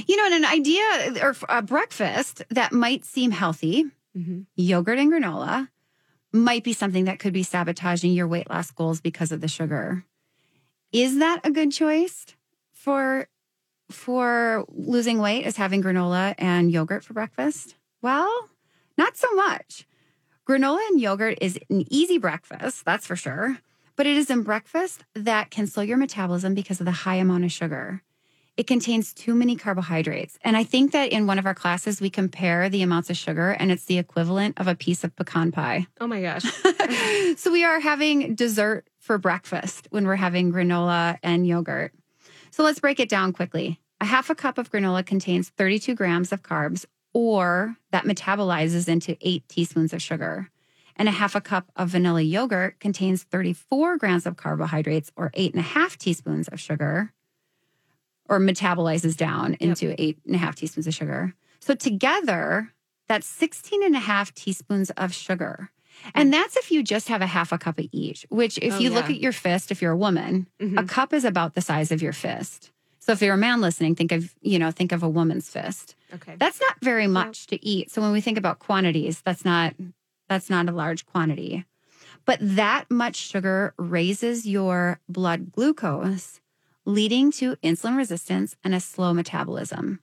You 0.07 0.15
know, 0.15 0.25
and 0.25 0.35
an 0.35 0.45
idea 0.45 1.21
or 1.21 1.35
a 1.49 1.61
breakfast 1.61 2.43
that 2.49 2.71
might 2.71 3.03
seem 3.03 3.31
healthy, 3.31 3.87
Mm-hmm. 4.15 4.41
yogurt 4.55 4.99
and 4.99 5.11
granola, 5.11 5.69
might 6.33 6.63
be 6.63 6.73
something 6.73 7.05
that 7.05 7.19
could 7.19 7.33
be 7.33 7.43
sabotaging 7.43 8.11
your 8.11 8.27
weight 8.27 8.49
loss 8.49 8.71
goals 8.71 8.99
because 8.99 9.31
of 9.31 9.39
the 9.39 9.47
sugar. 9.47 10.03
Is 10.91 11.19
that 11.19 11.41
a 11.43 11.51
good 11.51 11.71
choice 11.71 12.25
for 12.73 13.27
for 13.89 14.65
losing 14.69 15.19
weight 15.19 15.45
is 15.45 15.57
having 15.57 15.83
granola 15.83 16.33
and 16.37 16.71
yogurt 16.71 17.03
for 17.03 17.13
breakfast? 17.13 17.75
Well, 18.01 18.49
not 18.97 19.17
so 19.17 19.31
much. 19.35 19.85
Granola 20.47 20.79
and 20.89 20.99
yogurt 20.99 21.37
is 21.39 21.57
an 21.69 21.85
easy 21.89 22.17
breakfast, 22.17 22.83
that's 22.83 23.07
for 23.07 23.15
sure, 23.15 23.59
but 23.95 24.05
it 24.05 24.17
is 24.17 24.29
a 24.29 24.37
breakfast 24.37 25.03
that 25.15 25.51
can 25.51 25.67
slow 25.67 25.83
your 25.83 25.97
metabolism 25.97 26.53
because 26.53 26.81
of 26.81 26.85
the 26.85 26.91
high 26.91 27.15
amount 27.15 27.45
of 27.45 27.51
sugar. 27.51 28.01
It 28.55 28.67
contains 28.67 29.13
too 29.13 29.33
many 29.33 29.55
carbohydrates. 29.55 30.37
And 30.43 30.55
I 30.55 30.63
think 30.63 30.91
that 30.91 31.11
in 31.11 31.25
one 31.25 31.39
of 31.39 31.47
our 31.47 31.55
classes, 31.55 31.99
we 31.99 32.11
compare 32.11 32.69
the 32.69 32.83
amounts 32.83 33.09
of 33.09 33.17
sugar 33.17 33.51
and 33.51 33.71
it's 33.71 33.85
the 33.85 33.97
equivalent 33.97 34.59
of 34.59 34.67
a 34.67 34.75
piece 34.75 35.03
of 35.03 35.15
pecan 35.15 35.51
pie. 35.51 35.87
Oh 35.99 36.05
my 36.05 36.21
gosh. 36.21 36.43
so 37.37 37.51
we 37.51 37.63
are 37.63 37.79
having 37.79 38.35
dessert 38.35 38.87
for 38.99 39.17
breakfast 39.17 39.87
when 39.89 40.05
we're 40.05 40.15
having 40.15 40.51
granola 40.51 41.17
and 41.23 41.47
yogurt. 41.47 41.93
So 42.51 42.63
let's 42.63 42.79
break 42.79 42.99
it 42.99 43.09
down 43.09 43.33
quickly. 43.33 43.79
A 43.99 44.05
half 44.05 44.29
a 44.29 44.35
cup 44.35 44.59
of 44.59 44.71
granola 44.71 45.03
contains 45.03 45.49
32 45.49 45.95
grams 45.95 46.31
of 46.31 46.43
carbs, 46.43 46.85
or 47.13 47.75
that 47.91 48.05
metabolizes 48.05 48.87
into 48.87 49.17
eight 49.21 49.47
teaspoons 49.49 49.93
of 49.93 50.01
sugar. 50.01 50.49
And 50.95 51.07
a 51.07 51.11
half 51.11 51.33
a 51.33 51.41
cup 51.41 51.71
of 51.75 51.89
vanilla 51.89 52.21
yogurt 52.21 52.79
contains 52.79 53.23
34 53.23 53.97
grams 53.97 54.27
of 54.27 54.37
carbohydrates, 54.37 55.11
or 55.15 55.31
eight 55.33 55.53
and 55.53 55.59
a 55.59 55.63
half 55.67 55.97
teaspoons 55.97 56.47
of 56.49 56.59
sugar, 56.59 57.11
or 58.29 58.39
metabolizes 58.39 59.15
down 59.17 59.55
into 59.59 59.93
eight 60.01 60.17
and 60.25 60.35
a 60.35 60.37
half 60.39 60.55
teaspoons 60.55 60.87
of 60.87 60.93
sugar. 60.93 61.33
So 61.59 61.75
together, 61.75 62.69
that's 63.07 63.27
16 63.27 63.83
and 63.83 63.95
a 63.95 63.99
half 63.99 64.33
teaspoons 64.33 64.89
of 64.91 65.13
sugar. 65.13 65.69
And 66.15 66.33
that's 66.33 66.57
if 66.57 66.71
you 66.71 66.81
just 66.83 67.07
have 67.09 67.21
a 67.21 67.27
half 67.27 67.51
a 67.51 67.57
cup 67.57 67.77
of 67.79 67.85
each, 67.91 68.25
which 68.29 68.57
if 68.61 68.73
Oh, 68.73 68.77
you 68.79 68.89
look 68.89 69.09
at 69.09 69.19
your 69.19 69.31
fist, 69.31 69.71
if 69.71 69.81
you're 69.81 69.91
a 69.91 69.97
woman, 69.97 70.47
a 70.59 70.63
Mhm. 70.65 70.89
cup 70.89 71.13
is 71.13 71.23
about 71.23 71.53
the 71.53 71.61
size 71.61 71.91
of 71.91 72.01
your 72.01 72.13
fist. 72.13 72.71
So 72.99 73.11
if 73.11 73.21
you're 73.21 73.35
a 73.35 73.37
man 73.37 73.61
listening, 73.61 73.95
think 73.95 74.11
of, 74.11 74.33
you 74.41 74.57
know, 74.57 74.71
think 74.71 74.91
of 74.91 75.03
a 75.03 75.09
woman's 75.09 75.49
fist. 75.49 75.95
Okay. 76.13 76.35
That's 76.39 76.59
not 76.61 76.77
very 76.81 77.05
much 77.05 77.47
to 77.47 77.63
eat. 77.63 77.91
So 77.91 78.01
when 78.01 78.11
we 78.11 78.21
think 78.21 78.37
about 78.37 78.59
quantities, 78.59 79.21
that's 79.21 79.45
not 79.45 79.75
that's 80.29 80.49
not 80.49 80.67
a 80.69 80.71
large 80.71 81.05
quantity. 81.05 81.65
But 82.25 82.39
that 82.41 82.89
much 82.89 83.17
sugar 83.17 83.73
raises 83.77 84.47
your 84.47 84.99
blood 85.09 85.51
glucose, 85.51 86.39
leading 86.85 87.31
to 87.33 87.55
insulin 87.57 87.97
resistance 87.97 88.55
and 88.63 88.73
a 88.75 88.79
slow 88.79 89.13
metabolism. 89.13 89.99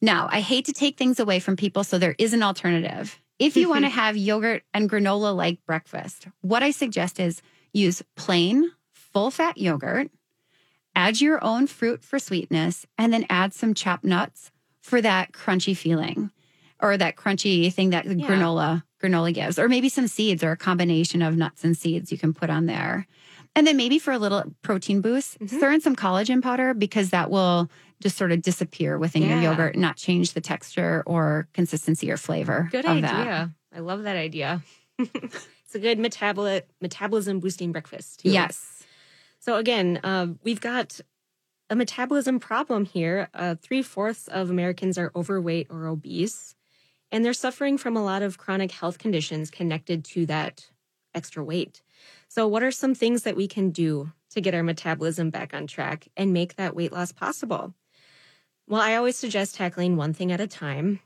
Now, 0.00 0.28
I 0.30 0.40
hate 0.40 0.64
to 0.66 0.72
take 0.72 0.96
things 0.96 1.20
away 1.20 1.38
from 1.38 1.56
people, 1.56 1.84
so 1.84 1.98
there 1.98 2.16
is 2.18 2.32
an 2.32 2.42
alternative. 2.42 3.18
If 3.38 3.56
you 3.56 3.68
want 3.68 3.84
to 3.84 3.88
have 4.02 4.16
yogurt 4.16 4.62
and 4.74 4.90
granola 4.90 5.34
like 5.34 5.64
breakfast, 5.66 6.26
what 6.40 6.62
I 6.62 6.70
suggest 6.70 7.20
is 7.20 7.42
use 7.72 8.02
plain 8.16 8.70
full 8.92 9.30
fat 9.30 9.58
yogurt, 9.58 10.10
add 10.94 11.20
your 11.20 11.42
own 11.42 11.66
fruit 11.66 12.02
for 12.04 12.18
sweetness, 12.18 12.86
and 12.98 13.12
then 13.12 13.26
add 13.30 13.54
some 13.54 13.74
chopped 13.74 14.04
nuts 14.04 14.50
for 14.80 15.00
that 15.00 15.32
crunchy 15.32 15.76
feeling 15.76 16.30
or 16.80 16.96
that 16.96 17.16
crunchy 17.16 17.72
thing 17.72 17.90
that 17.90 18.06
Yeah. 18.06 18.26
granola 18.26 18.82
granola 19.00 19.32
gives 19.34 19.58
or 19.58 19.68
maybe 19.68 19.88
some 19.88 20.06
seeds 20.08 20.44
or 20.44 20.52
a 20.52 20.56
combination 20.56 21.22
of 21.22 21.36
nuts 21.36 21.64
and 21.64 21.76
seeds 21.76 22.12
you 22.12 22.18
can 22.18 22.32
put 22.32 22.50
on 22.50 22.66
there 22.66 23.06
and 23.54 23.66
then 23.66 23.76
maybe 23.76 23.98
for 23.98 24.12
a 24.12 24.18
little 24.18 24.44
protein 24.62 25.00
boost 25.00 25.38
Mhm. 25.38 25.48
stir 25.48 25.72
in 25.72 25.80
some 25.80 25.96
collagen 25.96 26.42
powder 26.42 26.74
because 26.74 27.10
that 27.10 27.30
will 27.30 27.70
just 28.00 28.16
sort 28.16 28.32
of 28.32 28.42
disappear 28.42 28.98
within 28.98 29.22
your 29.22 29.40
yogurt 29.40 29.76
not 29.76 29.96
change 29.96 30.32
the 30.32 30.40
texture 30.40 31.02
or 31.06 31.48
consistency 31.52 32.10
or 32.10 32.16
flavor 32.16 32.68
Good 32.72 32.86
idea. 32.86 33.52
that 33.72 33.76
I 33.78 33.80
love 33.80 34.02
that 34.02 34.16
idea. 34.16 34.62
it's 34.98 35.74
a 35.74 35.78
good 35.78 35.98
metabol- 35.98 36.62
metabolism 36.80 37.40
boosting 37.40 37.72
breakfast. 37.72 38.20
too. 38.20 38.30
yes 38.30 38.82
So 39.40 39.56
again, 39.56 39.98
uh, 40.04 40.28
we've 40.44 40.60
got 40.60 41.00
a 41.70 41.74
metabolism 41.76 42.38
problem 42.38 42.84
here. 42.84 43.28
Uh, 43.34 43.54
Three 43.56 43.82
fourths 43.82 44.28
of 44.28 44.50
Americans 44.50 44.98
are 44.98 45.10
overweight 45.16 45.66
or 45.70 45.86
obese, 45.86 46.54
and 47.10 47.24
they're 47.24 47.32
suffering 47.32 47.78
from 47.78 47.96
a 47.96 48.04
lot 48.04 48.22
of 48.22 48.36
chronic 48.38 48.70
health 48.72 48.98
conditions 48.98 49.50
connected 49.50 50.04
to 50.06 50.26
that 50.26 50.70
extra 51.14 51.42
weight. 51.42 51.82
So, 52.34 52.48
what 52.48 52.62
are 52.62 52.70
some 52.70 52.94
things 52.94 53.24
that 53.24 53.36
we 53.36 53.46
can 53.46 53.72
do 53.72 54.10
to 54.30 54.40
get 54.40 54.54
our 54.54 54.62
metabolism 54.62 55.28
back 55.28 55.52
on 55.52 55.66
track 55.66 56.08
and 56.16 56.32
make 56.32 56.56
that 56.56 56.74
weight 56.74 56.90
loss 56.90 57.12
possible? 57.12 57.74
Well, 58.66 58.80
I 58.80 58.96
always 58.96 59.18
suggest 59.18 59.54
tackling 59.54 59.98
one 59.98 60.14
thing 60.14 60.32
at 60.32 60.40
a 60.40 60.46
time. 60.46 61.00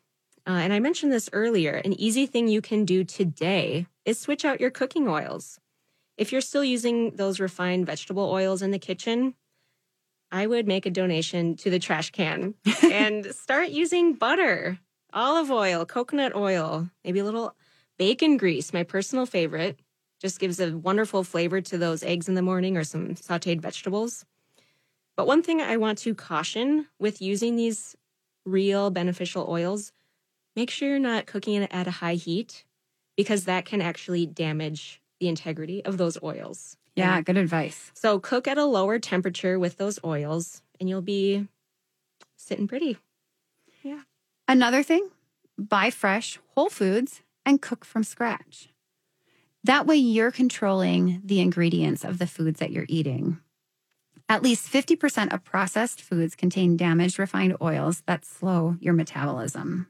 Uh, 0.46 0.50
and 0.52 0.72
I 0.72 0.78
mentioned 0.78 1.10
this 1.12 1.28
earlier. 1.32 1.72
An 1.72 1.98
easy 2.00 2.26
thing 2.26 2.46
you 2.46 2.62
can 2.62 2.84
do 2.84 3.02
today 3.02 3.88
is 4.04 4.20
switch 4.20 4.44
out 4.44 4.60
your 4.60 4.70
cooking 4.70 5.08
oils. 5.08 5.58
If 6.16 6.30
you're 6.30 6.40
still 6.40 6.62
using 6.62 7.16
those 7.16 7.40
refined 7.40 7.86
vegetable 7.86 8.30
oils 8.30 8.62
in 8.62 8.70
the 8.70 8.78
kitchen, 8.78 9.34
I 10.30 10.46
would 10.46 10.68
make 10.68 10.86
a 10.86 10.90
donation 10.90 11.56
to 11.56 11.70
the 11.70 11.80
trash 11.80 12.12
can 12.12 12.54
and 12.84 13.34
start 13.34 13.70
using 13.70 14.14
butter, 14.14 14.78
olive 15.12 15.50
oil, 15.50 15.86
coconut 15.86 16.36
oil, 16.36 16.88
maybe 17.04 17.18
a 17.18 17.24
little 17.24 17.56
bacon 17.98 18.36
grease, 18.36 18.72
my 18.72 18.84
personal 18.84 19.26
favorite. 19.26 19.80
Just 20.20 20.38
gives 20.40 20.58
a 20.60 20.76
wonderful 20.76 21.24
flavor 21.24 21.60
to 21.60 21.76
those 21.78 22.02
eggs 22.02 22.28
in 22.28 22.34
the 22.34 22.42
morning 22.42 22.76
or 22.76 22.84
some 22.84 23.14
sauteed 23.14 23.60
vegetables. 23.60 24.24
But 25.16 25.26
one 25.26 25.42
thing 25.42 25.60
I 25.60 25.76
want 25.76 25.98
to 25.98 26.14
caution 26.14 26.86
with 26.98 27.20
using 27.22 27.56
these 27.56 27.96
real 28.44 28.90
beneficial 28.90 29.46
oils, 29.48 29.92
make 30.54 30.70
sure 30.70 30.88
you're 30.88 30.98
not 30.98 31.26
cooking 31.26 31.62
it 31.62 31.70
at 31.72 31.86
a 31.86 31.90
high 31.92 32.14
heat 32.14 32.64
because 33.16 33.44
that 33.44 33.64
can 33.64 33.80
actually 33.80 34.26
damage 34.26 35.00
the 35.20 35.28
integrity 35.28 35.84
of 35.84 35.96
those 35.96 36.18
oils. 36.22 36.76
yeah 36.94 37.20
good 37.22 37.38
advice 37.38 37.90
So 37.94 38.18
cook 38.18 38.46
at 38.46 38.58
a 38.58 38.64
lower 38.66 38.98
temperature 38.98 39.58
with 39.58 39.78
those 39.78 39.98
oils 40.04 40.62
and 40.78 40.88
you'll 40.88 41.00
be 41.02 41.48
sitting 42.36 42.68
pretty. 42.68 42.98
Yeah. 43.82 44.02
Another 44.46 44.82
thing, 44.82 45.08
buy 45.58 45.90
fresh 45.90 46.38
whole 46.54 46.68
foods 46.68 47.22
and 47.46 47.62
cook 47.62 47.84
from 47.84 48.04
scratch. 48.04 48.68
That 49.66 49.84
way, 49.84 49.96
you're 49.96 50.30
controlling 50.30 51.20
the 51.24 51.40
ingredients 51.40 52.04
of 52.04 52.18
the 52.18 52.26
foods 52.28 52.60
that 52.60 52.70
you're 52.70 52.86
eating. 52.88 53.38
At 54.28 54.44
least 54.44 54.72
50% 54.72 55.34
of 55.34 55.42
processed 55.42 56.00
foods 56.00 56.36
contain 56.36 56.76
damaged 56.76 57.18
refined 57.18 57.56
oils 57.60 58.04
that 58.06 58.24
slow 58.24 58.76
your 58.78 58.94
metabolism. 58.94 59.88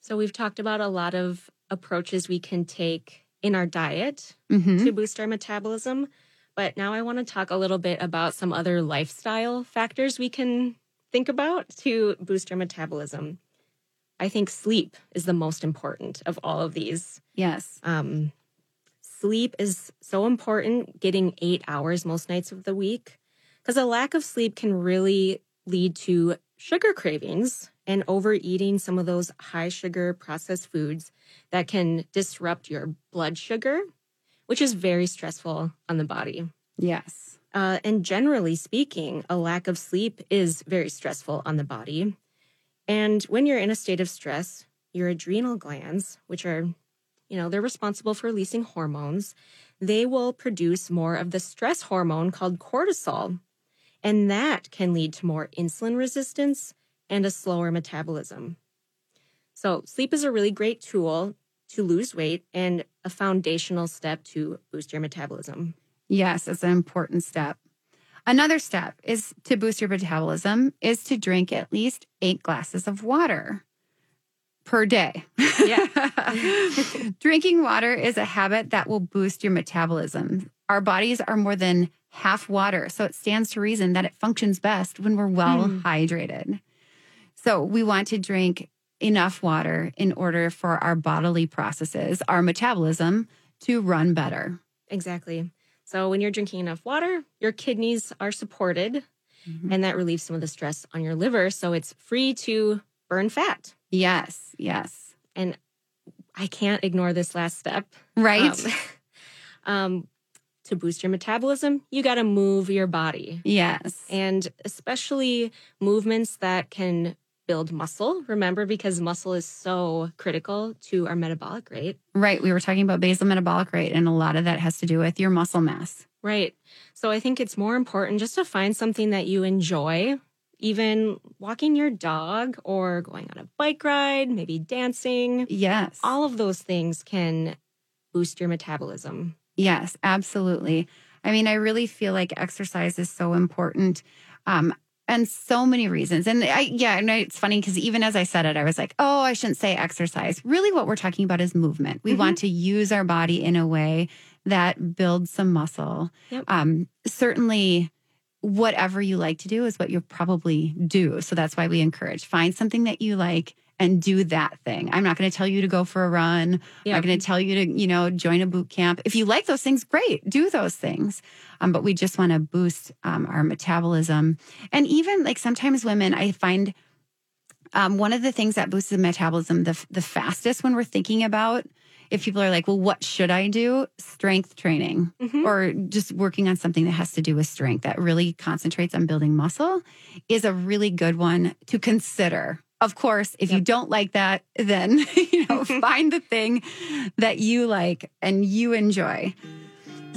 So 0.00 0.16
we've 0.16 0.32
talked 0.32 0.58
about 0.58 0.80
a 0.80 0.88
lot 0.88 1.14
of 1.14 1.48
approaches 1.70 2.28
we 2.28 2.40
can 2.40 2.64
take 2.64 3.24
in 3.42 3.54
our 3.54 3.66
diet 3.66 4.34
Mhm. 4.50 4.82
to 4.84 4.90
boost 4.92 5.20
our 5.20 5.28
metabolism. 5.28 6.08
But 6.56 6.76
now 6.76 6.92
I 6.92 7.02
want 7.02 7.18
to 7.18 7.24
talk 7.24 7.52
a 7.52 7.56
little 7.56 7.78
bit 7.78 8.02
about 8.02 8.34
some 8.34 8.52
other 8.52 8.82
lifestyle 8.82 9.62
factors 9.62 10.18
we 10.18 10.30
can 10.30 10.74
think 11.12 11.28
about 11.28 11.68
to 11.76 12.16
boost 12.18 12.50
our 12.50 12.58
metabolism. 12.58 13.38
I 14.18 14.28
think 14.28 14.48
sleep 14.50 14.96
is 15.14 15.24
the 15.24 15.32
most 15.32 15.62
important 15.62 16.22
of 16.26 16.38
all 16.42 16.60
of 16.60 16.74
these. 16.74 17.20
Yes. 17.34 17.80
Um, 17.82 18.32
sleep 19.02 19.54
is 19.58 19.92
so 20.00 20.26
important, 20.26 21.00
getting 21.00 21.34
eight 21.42 21.62
hours 21.68 22.04
most 22.04 22.28
nights 22.28 22.52
of 22.52 22.64
the 22.64 22.74
week, 22.74 23.18
because 23.62 23.76
a 23.76 23.84
lack 23.84 24.14
of 24.14 24.24
sleep 24.24 24.56
can 24.56 24.74
really 24.74 25.42
lead 25.66 25.96
to 25.96 26.36
sugar 26.56 26.92
cravings 26.92 27.70
and 27.86 28.02
overeating 28.08 28.78
some 28.78 28.98
of 28.98 29.06
those 29.06 29.30
high 29.40 29.68
sugar 29.68 30.14
processed 30.14 30.70
foods 30.72 31.12
that 31.50 31.68
can 31.68 32.04
disrupt 32.12 32.70
your 32.70 32.94
blood 33.12 33.36
sugar, 33.36 33.80
which 34.46 34.62
is 34.62 34.72
very 34.72 35.06
stressful 35.06 35.72
on 35.88 35.96
the 35.98 36.04
body. 36.04 36.48
Yes. 36.78 37.38
Uh, 37.54 37.78
and 37.84 38.04
generally 38.04 38.56
speaking, 38.56 39.24
a 39.30 39.36
lack 39.36 39.66
of 39.66 39.78
sleep 39.78 40.22
is 40.30 40.62
very 40.66 40.88
stressful 40.88 41.42
on 41.46 41.56
the 41.56 41.64
body. 41.64 42.16
And 42.88 43.22
when 43.24 43.46
you're 43.46 43.58
in 43.58 43.70
a 43.70 43.74
state 43.76 44.00
of 44.00 44.08
stress, 44.08 44.66
your 44.92 45.08
adrenal 45.08 45.56
glands, 45.56 46.18
which 46.26 46.46
are, 46.46 46.62
you 47.28 47.36
know, 47.36 47.48
they're 47.48 47.62
responsible 47.62 48.14
for 48.14 48.28
releasing 48.28 48.62
hormones, 48.62 49.34
they 49.80 50.06
will 50.06 50.32
produce 50.32 50.90
more 50.90 51.16
of 51.16 51.30
the 51.30 51.40
stress 51.40 51.82
hormone 51.82 52.30
called 52.30 52.58
cortisol. 52.58 53.40
And 54.02 54.30
that 54.30 54.70
can 54.70 54.94
lead 54.94 55.12
to 55.14 55.26
more 55.26 55.48
insulin 55.58 55.96
resistance 55.96 56.74
and 57.10 57.26
a 57.26 57.30
slower 57.30 57.70
metabolism. 57.70 58.56
So, 59.54 59.82
sleep 59.86 60.12
is 60.14 60.24
a 60.24 60.32
really 60.32 60.50
great 60.50 60.80
tool 60.80 61.34
to 61.70 61.82
lose 61.82 62.14
weight 62.14 62.46
and 62.54 62.84
a 63.04 63.10
foundational 63.10 63.88
step 63.88 64.22
to 64.24 64.60
boost 64.70 64.92
your 64.92 65.00
metabolism. 65.00 65.74
Yes, 66.08 66.48
it's 66.48 66.62
an 66.62 66.70
important 66.70 67.24
step. 67.24 67.58
Another 68.26 68.58
step 68.58 68.94
is 69.04 69.34
to 69.44 69.56
boost 69.56 69.80
your 69.80 69.88
metabolism 69.88 70.72
is 70.80 71.04
to 71.04 71.16
drink 71.16 71.52
at 71.52 71.72
least 71.72 72.06
8 72.22 72.42
glasses 72.42 72.88
of 72.88 73.02
water 73.04 73.64
per 74.64 74.84
day. 74.84 75.24
Yeah. 75.64 75.86
Drinking 77.20 77.62
water 77.62 77.94
is 77.94 78.16
a 78.16 78.24
habit 78.24 78.70
that 78.70 78.88
will 78.88 78.98
boost 79.00 79.44
your 79.44 79.52
metabolism. 79.52 80.50
Our 80.68 80.80
bodies 80.80 81.20
are 81.20 81.36
more 81.36 81.54
than 81.54 81.88
half 82.10 82.48
water, 82.48 82.88
so 82.88 83.04
it 83.04 83.14
stands 83.14 83.50
to 83.50 83.60
reason 83.60 83.92
that 83.92 84.04
it 84.04 84.14
functions 84.18 84.58
best 84.58 84.98
when 84.98 85.16
we're 85.16 85.28
well 85.28 85.68
Hmm. 85.68 85.80
hydrated. 85.80 86.60
So 87.36 87.62
we 87.62 87.84
want 87.84 88.08
to 88.08 88.18
drink 88.18 88.68
enough 88.98 89.40
water 89.42 89.92
in 89.96 90.12
order 90.14 90.50
for 90.50 90.82
our 90.82 90.96
bodily 90.96 91.46
processes, 91.46 92.22
our 92.26 92.42
metabolism 92.42 93.28
to 93.60 93.80
run 93.80 94.14
better. 94.14 94.58
Exactly. 94.88 95.52
So, 95.86 96.10
when 96.10 96.20
you're 96.20 96.30
drinking 96.32 96.60
enough 96.60 96.84
water, 96.84 97.22
your 97.40 97.52
kidneys 97.52 98.12
are 98.20 98.32
supported, 98.32 99.04
Mhm. 99.48 99.72
and 99.72 99.84
that 99.84 99.96
relieves 99.96 100.24
some 100.24 100.34
of 100.34 100.40
the 100.40 100.48
stress 100.48 100.84
on 100.92 101.02
your 101.02 101.14
liver. 101.14 101.48
So, 101.50 101.72
it's 101.72 101.94
free 101.98 102.34
to 102.34 102.80
burn 103.08 103.28
fat. 103.28 103.74
Yes, 103.90 104.54
yes. 104.58 105.14
And 105.36 105.56
I 106.34 106.48
can't 106.48 106.82
ignore 106.84 107.12
this 107.12 107.34
last 107.36 107.58
step. 107.58 107.86
Right? 108.16 108.50
Um, 108.50 108.72
um, 109.64 110.08
to 110.64 110.74
boost 110.76 111.04
your 111.04 111.10
metabolism, 111.10 111.82
you 111.92 112.02
got 112.02 112.16
to 112.16 112.24
move 112.24 112.68
your 112.68 112.88
body. 112.88 113.40
yes. 113.44 114.04
And 114.10 114.48
especially 114.64 115.52
movements 115.80 116.36
that 116.38 116.70
can 116.70 117.16
build 117.46 117.72
muscle. 117.72 118.22
Remember, 118.26 118.66
because 118.66 119.00
muscle 119.00 119.34
is 119.34 119.46
so 119.46 120.10
critical 120.16 120.74
to 120.82 121.06
our 121.08 121.16
metabolic 121.16 121.70
rate. 121.70 121.98
Right. 122.14 122.42
We 122.42 122.52
were 122.52 122.60
talking 122.60 122.82
about 122.82 123.00
basal 123.00 123.26
metabolic 123.26 123.72
rate, 123.72 123.92
and 123.92 124.08
a 124.08 124.12
lot 124.12 124.36
of 124.36 124.44
that 124.44 124.60
has 124.60 124.78
to 124.78 124.86
do 124.86 124.98
with 124.98 125.20
your 125.20 125.30
muscle 125.30 125.60
mass. 125.60 126.06
Right. 126.22 126.54
So 126.94 127.10
I 127.10 127.20
think 127.20 127.38
it's 127.40 127.56
more 127.56 127.76
important 127.76 128.20
just 128.20 128.34
to 128.34 128.44
find 128.44 128.76
something 128.76 129.10
that 129.10 129.26
you 129.26 129.44
enjoy, 129.44 130.18
even 130.58 131.20
walking 131.38 131.76
your 131.76 131.90
dog 131.90 132.58
or 132.64 133.02
going 133.02 133.28
on 133.30 133.38
a 133.38 133.48
bike 133.56 133.84
ride, 133.84 134.30
maybe 134.30 134.58
dancing. 134.58 135.46
Yes. 135.48 135.98
All 136.02 136.24
of 136.24 136.36
those 136.36 136.60
things 136.60 137.02
can 137.02 137.56
boost 138.12 138.40
your 138.40 138.48
metabolism. 138.48 139.36
Yes, 139.56 139.96
absolutely. 140.02 140.88
I 141.22 141.32
mean, 141.32 141.46
I 141.46 141.54
really 141.54 141.86
feel 141.86 142.12
like 142.12 142.32
exercise 142.36 142.98
is 142.98 143.10
so 143.10 143.34
important. 143.34 144.02
Um, 144.46 144.74
and 145.08 145.28
so 145.28 145.64
many 145.66 145.88
reasons. 145.88 146.26
And 146.26 146.42
I, 146.44 146.60
yeah, 146.60 146.98
and 146.98 147.08
it's 147.10 147.38
funny 147.38 147.60
because 147.60 147.78
even 147.78 148.02
as 148.02 148.16
I 148.16 148.24
said 148.24 148.46
it, 148.46 148.56
I 148.56 148.64
was 148.64 148.76
like, 148.78 148.94
oh, 148.98 149.20
I 149.20 149.32
shouldn't 149.34 149.56
say 149.58 149.74
exercise. 149.76 150.40
Really, 150.44 150.72
what 150.72 150.86
we're 150.86 150.96
talking 150.96 151.24
about 151.24 151.40
is 151.40 151.54
movement. 151.54 152.00
We 152.02 152.14
Mhm. 152.14 152.18
want 152.18 152.38
to 152.38 152.48
use 152.48 152.90
our 152.92 153.04
body 153.04 153.42
in 153.42 153.56
a 153.56 153.66
way 153.66 154.08
that 154.44 154.96
builds 154.96 155.30
some 155.30 155.52
muscle. 155.52 156.10
Yep. 156.30 156.44
Um, 156.48 156.88
certainly, 157.06 157.90
whatever 158.40 159.00
you 159.02 159.16
like 159.16 159.38
to 159.38 159.48
do 159.48 159.64
is 159.64 159.78
what 159.78 159.90
you'll 159.90 160.00
probably 160.02 160.74
do. 160.86 161.20
So 161.20 161.34
that's 161.34 161.56
why 161.56 161.66
we 161.68 161.80
encourage 161.80 162.24
find 162.26 162.54
something 162.54 162.84
that 162.84 163.02
you 163.02 163.16
like 163.16 163.54
and 163.78 164.00
do 164.00 164.24
that 164.24 164.58
thing. 164.64 164.88
I'm 164.92 165.04
not 165.04 165.16
going 165.16 165.30
to 165.30 165.36
tell 165.36 165.46
you 165.46 165.60
to 165.60 165.68
go 165.68 165.84
for 165.84 166.04
a 166.04 166.08
run. 166.10 166.60
I'm 166.86 166.92
not 166.92 167.02
going 167.02 167.18
to 167.18 167.24
tell 167.24 167.38
you 167.40 167.54
to, 167.66 167.70
you 167.78 167.86
know, 167.86 168.08
join 168.10 168.40
a 168.40 168.46
boot 168.46 168.70
camp. 168.70 169.00
If 169.04 169.14
you 169.14 169.24
like 169.26 169.46
those 169.46 169.62
things, 169.62 169.84
great, 169.84 170.28
do 170.28 170.48
those 170.50 170.74
things. 170.74 171.20
Um, 171.60 171.72
but 171.72 171.82
we 171.84 171.92
just 171.94 172.18
want 172.18 172.32
to 172.32 172.38
boost 172.38 172.92
um, 173.04 173.26
our 173.26 173.42
metabolism. 173.44 174.38
And 174.72 174.86
even 174.86 175.24
like 175.24 175.38
sometimes 175.38 175.84
women, 175.84 176.14
I 176.14 176.32
find 176.32 176.72
um, 177.74 177.98
one 177.98 178.12
of 178.12 178.22
the 178.22 178.32
things 178.32 178.54
that 178.54 178.70
boosts 178.70 178.90
the 178.90 178.98
metabolism 178.98 179.64
the, 179.64 179.84
the 179.90 180.02
fastest 180.02 180.62
when 180.62 180.74
we're 180.74 180.84
thinking 180.84 181.22
about 181.24 181.64
if 182.08 182.22
people 182.24 182.40
are 182.40 182.50
like, 182.50 182.68
well, 182.68 182.78
what 182.78 183.02
should 183.02 183.30
I 183.32 183.48
do? 183.48 183.86
Strength 183.98 184.54
training 184.54 185.12
Mhm. 185.20 185.44
or 185.44 185.72
just 185.88 186.12
working 186.12 186.48
on 186.48 186.56
something 186.56 186.84
that 186.84 186.92
has 186.92 187.12
to 187.12 187.20
do 187.22 187.34
with 187.34 187.48
strength 187.48 187.82
that 187.82 187.98
really 187.98 188.32
concentrates 188.32 188.94
on 188.94 189.06
building 189.06 189.34
muscle 189.34 189.82
is 190.28 190.44
a 190.44 190.52
really 190.52 190.88
good 190.90 191.16
one 191.16 191.56
to 191.66 191.78
consider. 191.80 192.60
Of 192.80 192.94
course, 192.94 193.34
if 193.38 193.50
you 193.50 193.60
don't 193.60 193.88
like 193.88 194.12
that, 194.12 194.42
then 194.56 194.98
you 195.32 195.46
know, 195.46 195.64
find 195.80 196.12
the 196.12 196.20
thing 196.20 196.62
that 197.16 197.38
you 197.38 197.66
like 197.66 198.10
and 198.20 198.44
you 198.44 198.72
enjoy. 198.72 199.34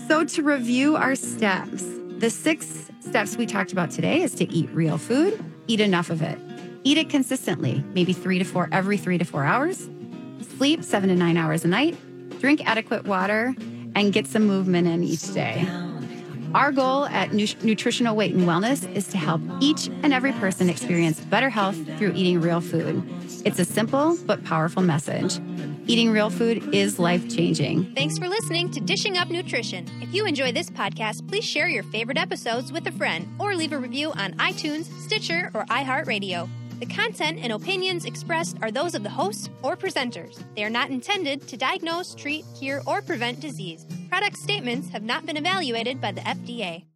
So 0.07 0.25
to 0.25 0.43
review 0.43 0.95
our 0.95 1.15
steps, 1.15 1.83
the 2.17 2.29
six 2.29 2.89
steps 2.99 3.37
we 3.37 3.45
talked 3.45 3.71
about 3.71 3.91
today 3.91 4.21
is 4.21 4.35
to 4.35 4.51
eat 4.51 4.69
real 4.71 4.97
food, 4.97 5.41
eat 5.67 5.79
enough 5.79 6.09
of 6.09 6.21
it. 6.21 6.37
Eat 6.83 6.97
it 6.97 7.09
consistently, 7.09 7.83
maybe 7.93 8.13
3 8.13 8.39
to 8.39 8.45
4 8.45 8.69
every 8.71 8.97
3 8.97 9.17
to 9.17 9.25
4 9.25 9.43
hours. 9.43 9.89
Sleep 10.57 10.83
7 10.83 11.09
to 11.09 11.15
9 11.15 11.37
hours 11.37 11.63
a 11.63 11.67
night. 11.67 11.97
Drink 12.39 12.65
adequate 12.65 13.05
water 13.05 13.53
and 13.95 14.13
get 14.13 14.27
some 14.27 14.45
movement 14.45 14.87
in 14.87 15.03
each 15.03 15.33
day. 15.33 15.65
Our 16.55 16.71
goal 16.71 17.05
at 17.05 17.31
Nu- 17.31 17.45
Nutritional 17.61 18.15
Weight 18.15 18.33
and 18.33 18.47
Wellness 18.47 18.91
is 18.95 19.07
to 19.09 19.17
help 19.17 19.39
each 19.59 19.87
and 19.87 20.11
every 20.11 20.31
person 20.33 20.67
experience 20.67 21.19
better 21.19 21.49
health 21.49 21.77
through 21.97 22.13
eating 22.15 22.41
real 22.41 22.59
food. 22.59 23.03
It's 23.45 23.59
a 23.59 23.65
simple 23.65 24.17
but 24.25 24.43
powerful 24.43 24.81
message. 24.81 25.39
Eating 25.85 26.11
real 26.11 26.31
food 26.31 26.73
is 26.73 26.97
life 26.97 27.29
changing. 27.29 27.93
Thanks 27.93 28.17
for 28.17 28.27
listening 28.27 28.71
to 28.71 28.79
Dishing 28.79 29.15
Up 29.17 29.29
Nutrition. 29.29 29.87
If 30.01 30.13
you 30.13 30.25
enjoy 30.25 30.51
this 30.51 30.71
podcast, 30.71 31.27
please 31.27 31.45
share 31.45 31.67
your 31.67 31.83
favorite 31.83 32.17
episodes 32.17 32.71
with 32.71 32.87
a 32.87 32.91
friend 32.91 33.27
or 33.39 33.55
leave 33.55 33.71
a 33.73 33.77
review 33.77 34.11
on 34.13 34.33
iTunes, 34.33 34.85
Stitcher, 35.01 35.51
or 35.53 35.65
iHeartRadio. 35.65 36.49
The 36.79 36.85
content 36.87 37.39
and 37.43 37.51
opinions 37.53 38.05
expressed 38.05 38.57
are 38.61 38.71
those 38.71 38.95
of 38.95 39.03
the 39.03 39.09
hosts 39.09 39.49
or 39.61 39.77
presenters. 39.77 40.41
They 40.55 40.63
are 40.63 40.69
not 40.69 40.89
intended 40.89 41.47
to 41.49 41.57
diagnose, 41.57 42.15
treat, 42.15 42.43
cure, 42.57 42.81
or 42.87 43.01
prevent 43.01 43.39
disease. 43.39 43.85
Product 44.09 44.35
statements 44.37 44.89
have 44.89 45.03
not 45.03 45.27
been 45.27 45.37
evaluated 45.37 46.01
by 46.01 46.11
the 46.11 46.21
FDA. 46.21 46.88